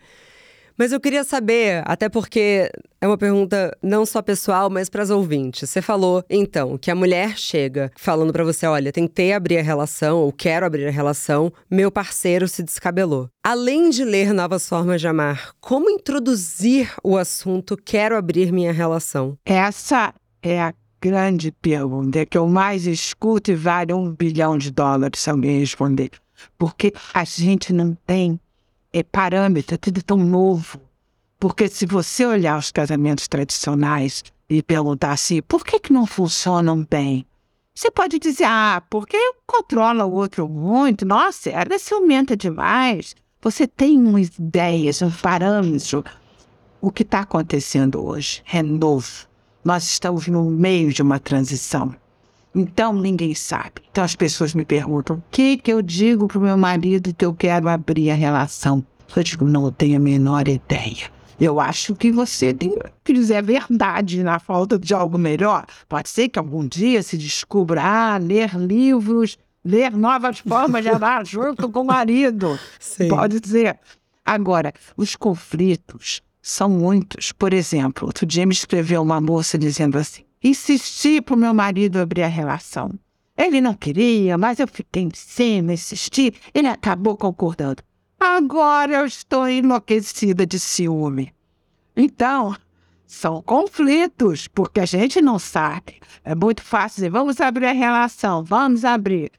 Mas 0.79 0.93
eu 0.93 1.01
queria 1.01 1.25
saber, 1.25 1.83
até 1.87 2.09
porque 2.09 2.71
é 3.01 3.07
uma 3.07 3.17
pergunta 3.17 3.77
não 3.83 4.05
só 4.05 4.21
pessoal, 4.21 4.69
mas 4.69 4.91
para 4.91 5.03
as 5.03 5.11
ouvintes. 5.11 5.71
Você 5.71 5.81
falou, 5.81 6.23
então, 6.29 6.77
que 6.77 6.91
a 6.91 6.95
mulher 6.95 7.39
chega 7.39 7.91
falando 7.97 8.33
para 8.33 8.45
você: 8.45 8.67
olha, 8.67 8.93
tentei 8.93 9.33
abrir 9.33 9.59
a 9.59 9.63
relação, 9.63 10.19
ou 10.19 10.33
quero 10.33 10.67
abrir 10.67 10.87
a 10.87 10.91
relação, 10.91 11.53
meu 11.71 11.91
parceiro 11.91 12.47
se 12.47 12.63
descabelou. 12.63 13.29
Além 13.43 13.91
de 13.91 14.05
ler 14.05 14.35
Novas 14.35 14.69
Formas 14.69 15.01
de 15.01 15.09
Amar, 15.09 15.53
como 15.61 15.89
introduzir 15.89 16.93
o 17.03 17.17
assunto 17.17 17.77
quero 17.77 18.17
abrir 18.17 18.53
minha 18.53 18.73
relação? 18.73 19.39
Essa 19.45 20.13
é 20.43 20.61
a 20.61 20.75
grande 21.01 21.53
pergunta 21.53 22.27
que 22.27 22.37
eu 22.37 22.49
mais 22.49 22.87
escuto 22.87 23.51
e 23.51 23.55
vale 23.55 23.93
um 23.93 24.11
bilhão 24.11 24.59
de 24.59 24.71
dólares 24.71 25.21
se 25.21 25.31
alguém 25.31 25.61
responder. 25.61 26.11
Porque 26.59 26.93
a 27.15 27.25
gente 27.25 27.73
não 27.73 27.97
tem 28.07 28.39
é 28.93 29.03
parâmetro, 29.03 29.75
é 29.75 29.79
tudo 29.79 30.03
tão 30.03 30.17
novo. 30.17 30.81
Porque 31.39 31.69
se 31.69 31.87
você 31.87 32.25
olhar 32.25 32.59
os 32.59 32.73
casamentos 32.73 33.29
tradicionais 33.29 34.25
e 34.49 34.63
perguntar 34.63 35.13
assim, 35.13 35.43
por 35.43 35.65
que, 35.65 35.79
que 35.79 35.93
não 35.93 36.07
funcionam 36.07 36.87
bem? 36.89 37.27
Você 37.75 37.91
pode 37.91 38.19
dizer, 38.19 38.45
ah, 38.45 38.83
porque 38.89 39.19
controla 39.47 40.07
o 40.07 40.13
outro 40.13 40.49
muito, 40.49 41.05
nossa, 41.05 41.51
ela 41.51 41.79
ciumenta 41.79 42.35
demais. 42.35 43.15
Você 43.43 43.67
tem 43.67 43.99
umas 43.99 44.29
ideias, 44.39 45.03
um 45.03 45.11
parâmetro. 45.11 46.03
O 46.81 46.91
que 46.91 47.03
está 47.03 47.21
acontecendo 47.21 48.03
hoje 48.03 48.43
é 48.51 48.63
novo. 48.63 49.27
Nós 49.63 49.85
estamos 49.85 50.27
no 50.27 50.45
meio 50.45 50.93
de 50.93 51.03
uma 51.03 51.21
transição. 51.21 51.95
Então 52.57 52.95
ninguém 52.95 53.35
sabe. 53.35 53.83
Então 53.91 54.03
as 54.03 54.17
pessoas 54.17 54.55
me 54.55 54.65
perguntam: 54.65 55.17
o 55.17 55.23
que, 55.31 55.59
que 55.59 55.71
eu 55.71 55.83
digo 55.83 56.27
para 56.27 56.39
o 56.39 56.41
meu 56.43 56.57
marido 56.57 57.13
que 57.13 57.25
eu 57.25 57.35
quero 57.35 57.69
abrir 57.69 58.11
a 58.11 58.15
relação? 58.15 58.83
Eu 59.15 59.23
digo: 59.23 59.45
não 59.45 59.71
tenho 59.71 59.99
a 59.99 60.01
menor 60.01 60.49
ideia. 60.49 61.15
Eu 61.39 61.61
acho 61.61 61.95
que 61.95 62.11
você 62.11 62.55
tem 62.55 62.75
que 63.05 63.13
dizer 63.13 63.37
a 63.37 63.43
verdade 63.43 64.23
na 64.23 64.39
falta 64.39 64.79
de 64.79 64.95
algo 64.95 65.19
melhor. 65.19 65.67
Pode 65.87 66.09
ser 66.09 66.31
que 66.31 66.39
algum 66.39 66.67
dia 66.67 67.03
se 67.03 67.19
descubra, 67.19 67.83
ah, 67.85 68.17
ler 68.17 68.57
livros, 68.57 69.37
ler 69.63 69.93
novas 69.93 70.39
formas 70.39 70.83
de 70.83 70.89
amar 70.89 71.27
junto 71.29 71.69
com 71.69 71.83
o 71.83 71.85
marido. 71.85 72.59
Sim. 72.81 73.09
Pode 73.09 73.47
ser. 73.47 73.79
Agora, 74.25 74.73
os 74.97 75.15
conflitos 75.15 76.23
são 76.41 76.71
muitos. 76.71 77.33
Por 77.33 77.53
exemplo, 77.53 78.07
outro 78.07 78.25
dia 78.25 78.47
me 78.47 78.55
escreveu 78.55 79.03
uma 79.03 79.21
moça 79.21 79.59
dizendo 79.59 79.99
assim: 79.99 80.26
Insisti 80.43 81.21
para 81.21 81.35
o 81.35 81.39
meu 81.39 81.55
marido 81.55 81.99
abrir 81.99 82.23
a 82.23 82.29
relação. 82.29 82.93
Ele 83.37 83.61
não 83.61 83.75
queria, 83.75 84.39
mas 84.39 84.59
eu 84.59 84.67
fiquei 84.67 85.03
em 85.03 85.11
cima, 85.15 85.75
insisti. 85.75 86.33
Ele 86.55 86.69
acabou 86.69 87.17
concordando. 87.17 87.83
Agora 88.19 88.95
eu 88.95 89.07
estou 89.07 89.49
enlouquecida 89.49 90.47
de 90.47 90.59
ciúme. 90.59 91.35
Então, 91.95 92.57
são 93.07 93.43
conflitos, 93.43 94.49
porque 94.49 94.81
a 94.81 94.87
gente 94.87 95.21
não 95.21 95.39
sabe. 95.39 96.01
É 96.25 96.35
muito 96.35 96.63
fácil 96.63 96.97
dizer, 96.97 97.11
vamos 97.11 97.41
abrir 97.41 97.67
a 97.67 97.73
relação, 97.73 98.43
vamos 98.43 98.85
abrir. 98.85 99.31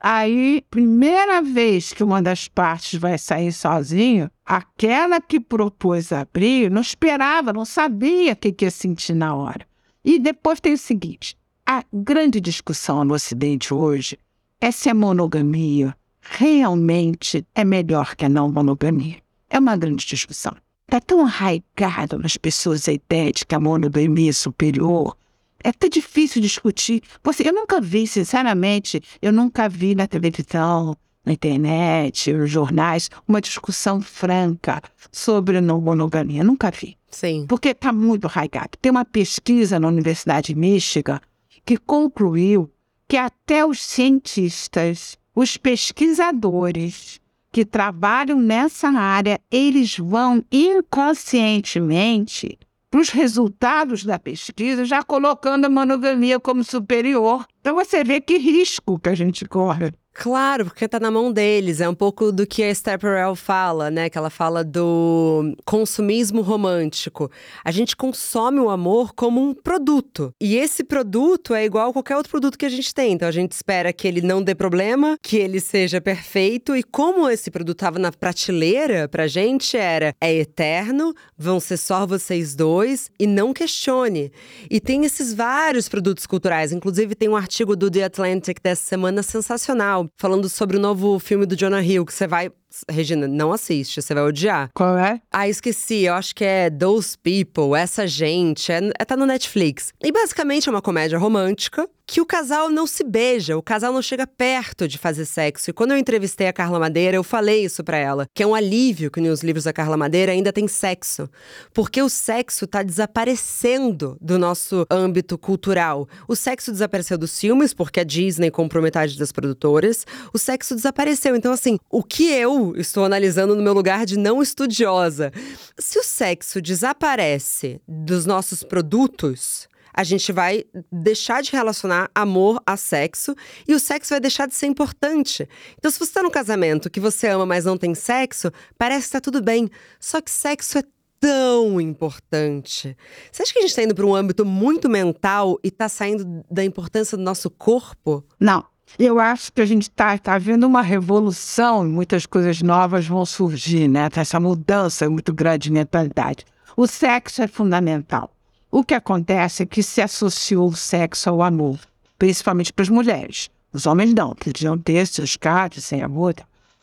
Aí, 0.00 0.62
primeira 0.70 1.42
vez 1.42 1.92
que 1.92 2.04
uma 2.04 2.22
das 2.22 2.48
partes 2.48 2.98
vai 2.98 3.18
sair 3.18 3.52
sozinho, 3.52 4.30
aquela 4.44 5.20
que 5.20 5.40
propôs 5.40 6.12
abrir 6.12 6.70
não 6.70 6.80
esperava, 6.80 7.52
não 7.52 7.64
sabia 7.64 8.32
o 8.32 8.36
que, 8.36 8.52
que 8.52 8.64
ia 8.64 8.70
sentir 8.70 9.14
na 9.14 9.34
hora. 9.34 9.66
E 10.06 10.20
depois 10.20 10.60
tem 10.60 10.72
o 10.72 10.78
seguinte: 10.78 11.36
a 11.66 11.84
grande 11.92 12.40
discussão 12.40 13.04
no 13.04 13.12
Ocidente 13.12 13.74
hoje 13.74 14.16
é 14.60 14.70
se 14.70 14.88
a 14.88 14.94
monogamia 14.94 15.96
realmente 16.20 17.44
é 17.52 17.64
melhor 17.64 18.14
que 18.14 18.24
a 18.24 18.28
não 18.28 18.50
monogamia. 18.50 19.16
É 19.50 19.58
uma 19.58 19.76
grande 19.76 20.06
discussão. 20.06 20.56
Está 20.86 21.00
tão 21.00 21.26
arraigado 21.26 22.18
nas 22.18 22.36
pessoas 22.36 22.88
a 22.88 22.92
ideia 22.92 23.32
de 23.32 23.44
que 23.44 23.54
a 23.56 23.60
monogamia 23.60 24.30
é 24.30 24.32
superior. 24.32 25.16
É 25.64 25.72
tão 25.72 25.88
difícil 25.88 26.40
discutir. 26.40 27.02
Você, 27.24 27.48
eu 27.48 27.52
nunca 27.52 27.80
vi, 27.80 28.06
sinceramente, 28.06 29.02
eu 29.20 29.32
nunca 29.32 29.68
vi 29.68 29.96
na 29.96 30.06
televisão, 30.06 30.96
na 31.24 31.32
internet, 31.32 32.32
nos 32.32 32.48
jornais, 32.48 33.10
uma 33.26 33.40
discussão 33.40 34.00
franca 34.00 34.80
sobre 35.10 35.60
não 35.60 35.80
monogamia. 35.80 36.44
Nunca 36.44 36.70
vi. 36.70 36.96
Sim. 37.08 37.46
Porque 37.48 37.70
está 37.70 37.92
muito 37.92 38.26
arraigado. 38.26 38.70
Tem 38.80 38.90
uma 38.90 39.04
pesquisa 39.04 39.78
na 39.78 39.88
Universidade 39.88 40.54
de 40.54 40.58
Michigan 40.58 41.20
que 41.64 41.76
concluiu 41.76 42.70
que 43.08 43.16
até 43.16 43.64
os 43.64 43.80
cientistas, 43.82 45.16
os 45.34 45.56
pesquisadores 45.56 47.20
que 47.52 47.64
trabalham 47.64 48.38
nessa 48.38 48.90
área, 48.90 49.40
eles 49.50 49.96
vão 49.96 50.44
inconscientemente 50.52 52.58
para 52.90 53.00
os 53.00 53.08
resultados 53.10 54.04
da 54.04 54.18
pesquisa, 54.18 54.84
já 54.84 55.02
colocando 55.02 55.64
a 55.64 55.70
monogamia 55.70 56.38
como 56.38 56.62
superior. 56.62 57.46
Então 57.60 57.74
você 57.74 58.04
vê 58.04 58.20
que 58.20 58.38
risco 58.38 58.98
que 58.98 59.08
a 59.08 59.14
gente 59.14 59.46
corre. 59.46 59.92
Claro, 60.18 60.64
porque 60.64 60.88
tá 60.88 60.98
na 60.98 61.10
mão 61.10 61.30
deles. 61.30 61.78
É 61.78 61.86
um 61.86 61.94
pouco 61.94 62.32
do 62.32 62.46
que 62.46 62.62
a 62.62 62.70
Esther 62.70 62.98
Perel 62.98 63.36
fala, 63.36 63.90
né? 63.90 64.08
Que 64.08 64.16
ela 64.16 64.30
fala 64.30 64.64
do 64.64 65.54
consumismo 65.66 66.40
romântico. 66.40 67.30
A 67.62 67.70
gente 67.70 67.94
consome 67.94 68.58
o 68.58 68.70
amor 68.70 69.12
como 69.12 69.42
um 69.42 69.52
produto. 69.52 70.32
E 70.40 70.56
esse 70.56 70.82
produto 70.82 71.54
é 71.54 71.66
igual 71.66 71.90
a 71.90 71.92
qualquer 71.92 72.16
outro 72.16 72.30
produto 72.30 72.56
que 72.56 72.64
a 72.64 72.70
gente 72.70 72.94
tem. 72.94 73.12
Então 73.12 73.28
a 73.28 73.32
gente 73.32 73.52
espera 73.52 73.92
que 73.92 74.08
ele 74.08 74.22
não 74.22 74.42
dê 74.42 74.54
problema, 74.54 75.18
que 75.22 75.36
ele 75.36 75.60
seja 75.60 76.00
perfeito. 76.00 76.74
E 76.74 76.82
como 76.82 77.28
esse 77.28 77.50
produto 77.50 77.76
tava 77.76 77.98
na 77.98 78.10
prateleira 78.10 79.06
pra 79.08 79.26
gente, 79.26 79.76
era 79.76 80.14
é 80.18 80.32
eterno, 80.32 81.14
vão 81.36 81.60
ser 81.60 81.76
só 81.76 82.06
vocês 82.06 82.54
dois 82.54 83.10
e 83.20 83.26
não 83.26 83.52
questione. 83.52 84.32
E 84.70 84.80
tem 84.80 85.04
esses 85.04 85.34
vários 85.34 85.90
produtos 85.90 86.26
culturais. 86.26 86.72
Inclusive, 86.72 87.14
tem 87.14 87.28
um 87.28 87.36
artigo 87.36 87.76
do 87.76 87.90
The 87.90 88.04
Atlantic 88.04 88.62
dessa 88.62 88.82
semana 88.82 89.22
sensacional 89.22 90.05
falando 90.16 90.48
sobre 90.48 90.76
o 90.76 90.80
novo 90.80 91.18
filme 91.18 91.46
do 91.46 91.56
Jonah 91.56 91.82
Hill, 91.82 92.04
que 92.04 92.12
você 92.12 92.26
vai 92.26 92.50
Regina, 92.88 93.26
não 93.26 93.52
assiste, 93.52 94.00
você 94.00 94.14
vai 94.14 94.24
odiar. 94.24 94.70
Qual 94.74 94.98
é? 94.98 95.20
Ah, 95.30 95.48
esqueci, 95.48 96.02
eu 96.02 96.14
acho 96.14 96.34
que 96.34 96.44
é 96.44 96.70
Those 96.70 97.16
People, 97.18 97.78
Essa 97.78 98.06
Gente, 98.06 98.70
é, 98.72 98.80
é, 98.98 99.04
tá 99.04 99.16
no 99.16 99.26
Netflix. 99.26 99.92
E 100.02 100.12
basicamente 100.12 100.68
é 100.68 100.72
uma 100.72 100.82
comédia 100.82 101.18
romântica 101.18 101.88
que 102.06 102.20
o 102.20 102.26
casal 102.26 102.70
não 102.70 102.86
se 102.86 103.02
beija, 103.02 103.58
o 103.58 103.62
casal 103.62 103.92
não 103.92 104.00
chega 104.00 104.26
perto 104.26 104.86
de 104.86 104.96
fazer 104.96 105.24
sexo. 105.24 105.70
E 105.70 105.72
quando 105.72 105.90
eu 105.90 105.98
entrevistei 105.98 106.46
a 106.46 106.52
Carla 106.52 106.78
Madeira, 106.78 107.16
eu 107.16 107.24
falei 107.24 107.64
isso 107.64 107.82
para 107.82 107.96
ela, 107.96 108.28
que 108.32 108.42
é 108.42 108.46
um 108.46 108.54
alívio 108.54 109.10
que 109.10 109.20
nos 109.20 109.42
livros 109.42 109.64
da 109.64 109.72
Carla 109.72 109.96
Madeira 109.96 110.30
ainda 110.30 110.52
tem 110.52 110.68
sexo, 110.68 111.28
porque 111.74 112.00
o 112.00 112.08
sexo 112.08 112.66
tá 112.66 112.82
desaparecendo 112.82 114.16
do 114.20 114.38
nosso 114.38 114.86
âmbito 114.88 115.36
cultural. 115.36 116.08
O 116.28 116.36
sexo 116.36 116.70
desapareceu 116.70 117.18
dos 117.18 117.38
filmes, 117.40 117.74
porque 117.74 117.98
a 117.98 118.04
Disney 118.04 118.52
comprou 118.52 118.82
metade 118.82 119.18
das 119.18 119.32
produtoras. 119.32 120.06
O 120.32 120.38
sexo 120.38 120.76
desapareceu. 120.76 121.34
Então, 121.34 121.52
assim, 121.52 121.76
o 121.90 122.04
que 122.04 122.30
eu 122.30 122.65
estou 122.76 123.04
analisando 123.04 123.54
no 123.54 123.62
meu 123.62 123.72
lugar 123.72 124.06
de 124.06 124.18
não 124.18 124.42
estudiosa. 124.42 125.32
Se 125.78 125.98
o 125.98 126.02
sexo 126.02 126.60
desaparece 126.60 127.80
dos 127.86 128.24
nossos 128.24 128.62
produtos, 128.62 129.68
a 129.92 130.04
gente 130.04 130.30
vai 130.30 130.64
deixar 130.92 131.42
de 131.42 131.52
relacionar 131.52 132.10
amor 132.14 132.62
a 132.66 132.76
sexo 132.76 133.34
e 133.66 133.74
o 133.74 133.80
sexo 133.80 134.10
vai 134.10 134.20
deixar 134.20 134.46
de 134.46 134.54
ser 134.54 134.66
importante. 134.66 135.48
Então, 135.78 135.90
se 135.90 135.98
você 135.98 136.04
está 136.04 136.22
num 136.22 136.30
casamento 136.30 136.90
que 136.90 137.00
você 137.00 137.28
ama, 137.28 137.46
mas 137.46 137.64
não 137.64 137.78
tem 137.78 137.94
sexo, 137.94 138.52
parece 138.76 139.02
que 139.02 139.06
está 139.06 139.20
tudo 139.20 139.40
bem. 139.40 139.70
Só 139.98 140.20
que 140.20 140.30
sexo 140.30 140.78
é 140.78 140.82
tão 141.18 141.80
importante. 141.80 142.96
Você 143.32 143.42
acha 143.42 143.52
que 143.52 143.58
a 143.58 143.62
gente 143.62 143.70
está 143.70 143.82
indo 143.82 143.94
para 143.94 144.04
um 144.06 144.14
âmbito 144.14 144.44
muito 144.44 144.88
mental 144.88 145.58
e 145.64 145.68
está 145.68 145.88
saindo 145.88 146.44
da 146.50 146.62
importância 146.62 147.16
do 147.16 147.22
nosso 147.22 147.48
corpo? 147.48 148.22
Não. 148.38 148.64
Eu 148.98 149.20
acho 149.20 149.52
que 149.52 149.60
a 149.60 149.66
gente 149.66 149.82
está 149.82 150.16
tá 150.16 150.38
vendo 150.38 150.66
uma 150.66 150.80
revolução 150.80 151.86
e 151.86 151.90
muitas 151.90 152.24
coisas 152.24 152.62
novas 152.62 153.06
vão 153.06 153.26
surgir, 153.26 153.88
né? 153.88 154.08
Tá 154.08 154.22
essa 154.22 154.40
mudança 154.40 155.08
muito 155.10 155.34
grande 155.34 155.64
de 155.64 155.72
mentalidade. 155.72 156.46
O 156.76 156.86
sexo 156.86 157.42
é 157.42 157.46
fundamental. 157.46 158.32
O 158.70 158.82
que 158.82 158.94
acontece 158.94 159.62
é 159.62 159.66
que 159.66 159.82
se 159.82 160.00
associou 160.00 160.68
o 160.68 160.76
sexo 160.76 161.28
ao 161.28 161.42
amor, 161.42 161.78
principalmente 162.18 162.72
para 162.72 162.84
as 162.84 162.88
mulheres. 162.88 163.50
Os 163.72 163.86
homens 163.86 164.14
não, 164.14 164.34
podiam 164.34 164.78
ter 164.78 165.06
seus 165.06 165.36
casos 165.36 165.84
sem 165.84 166.02
amor. 166.02 166.34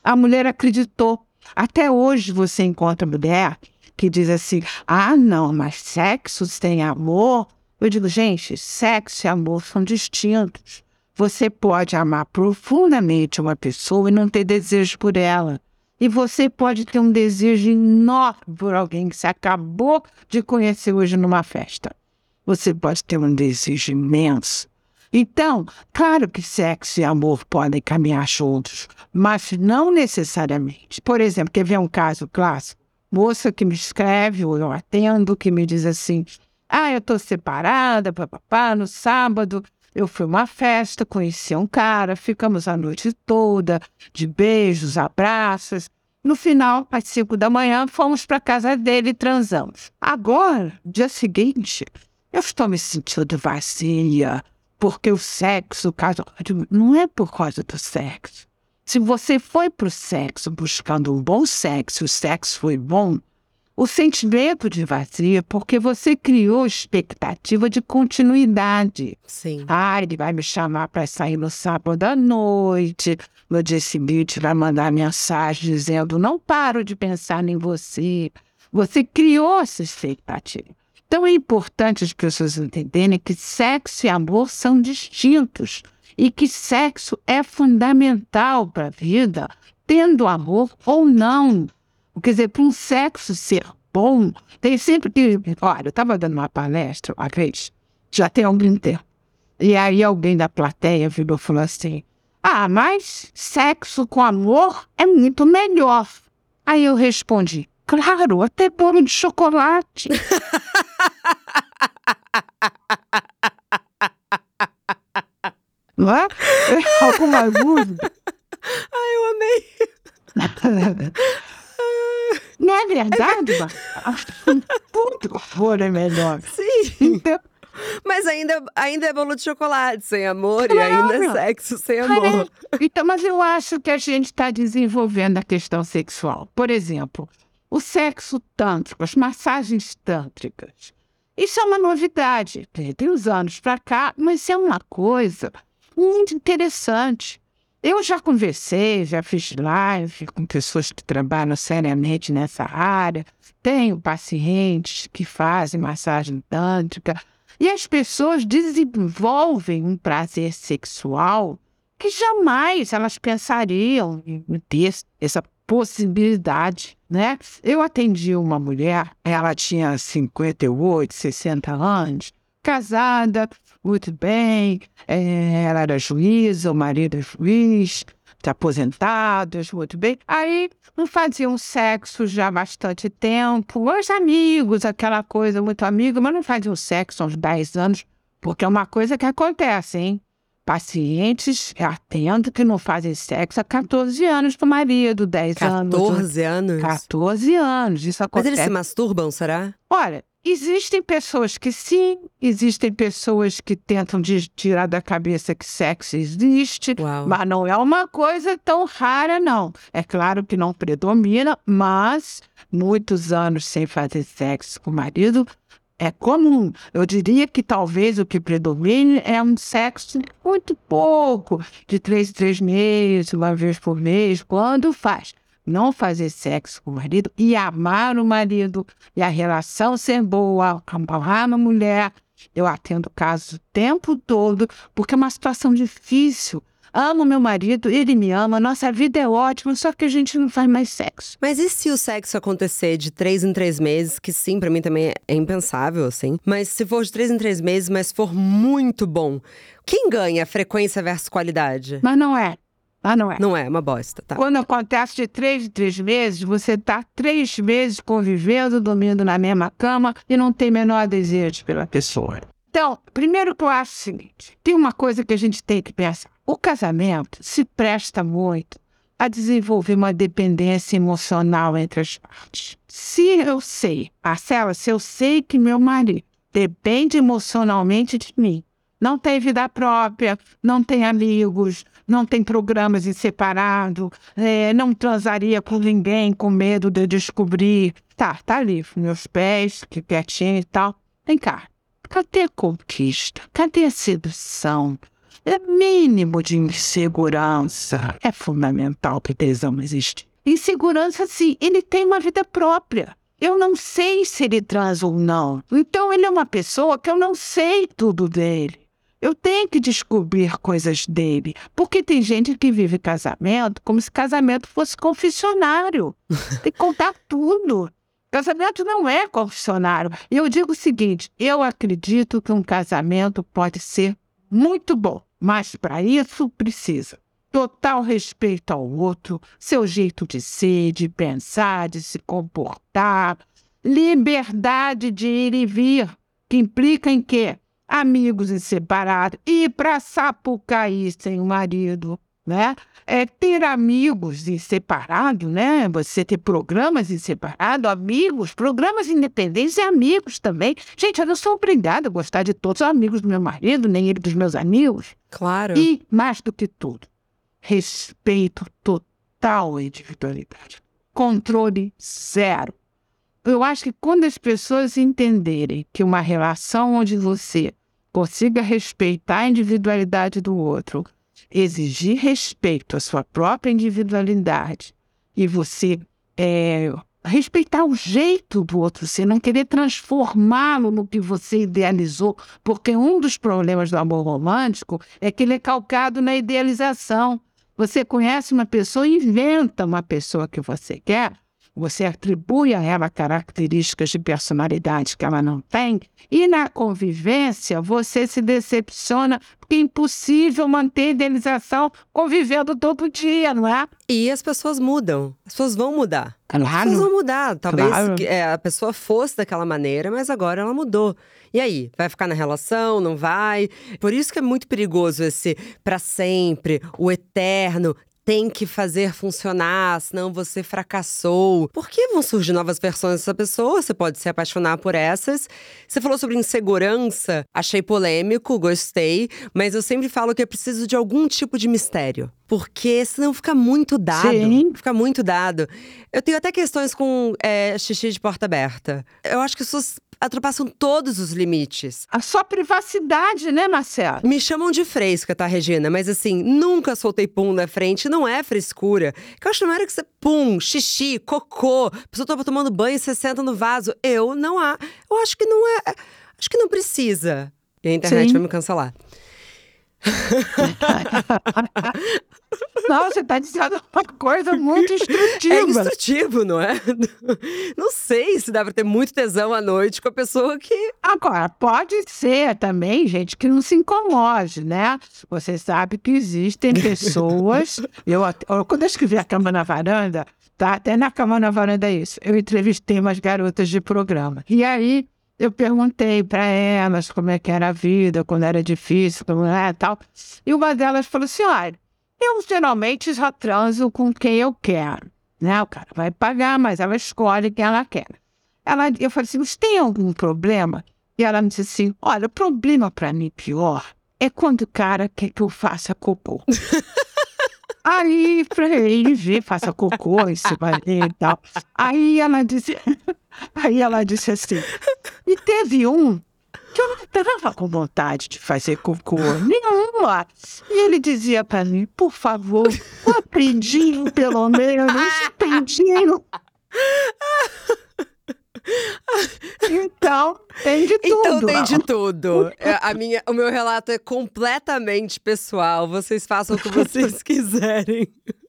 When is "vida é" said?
238.91-239.27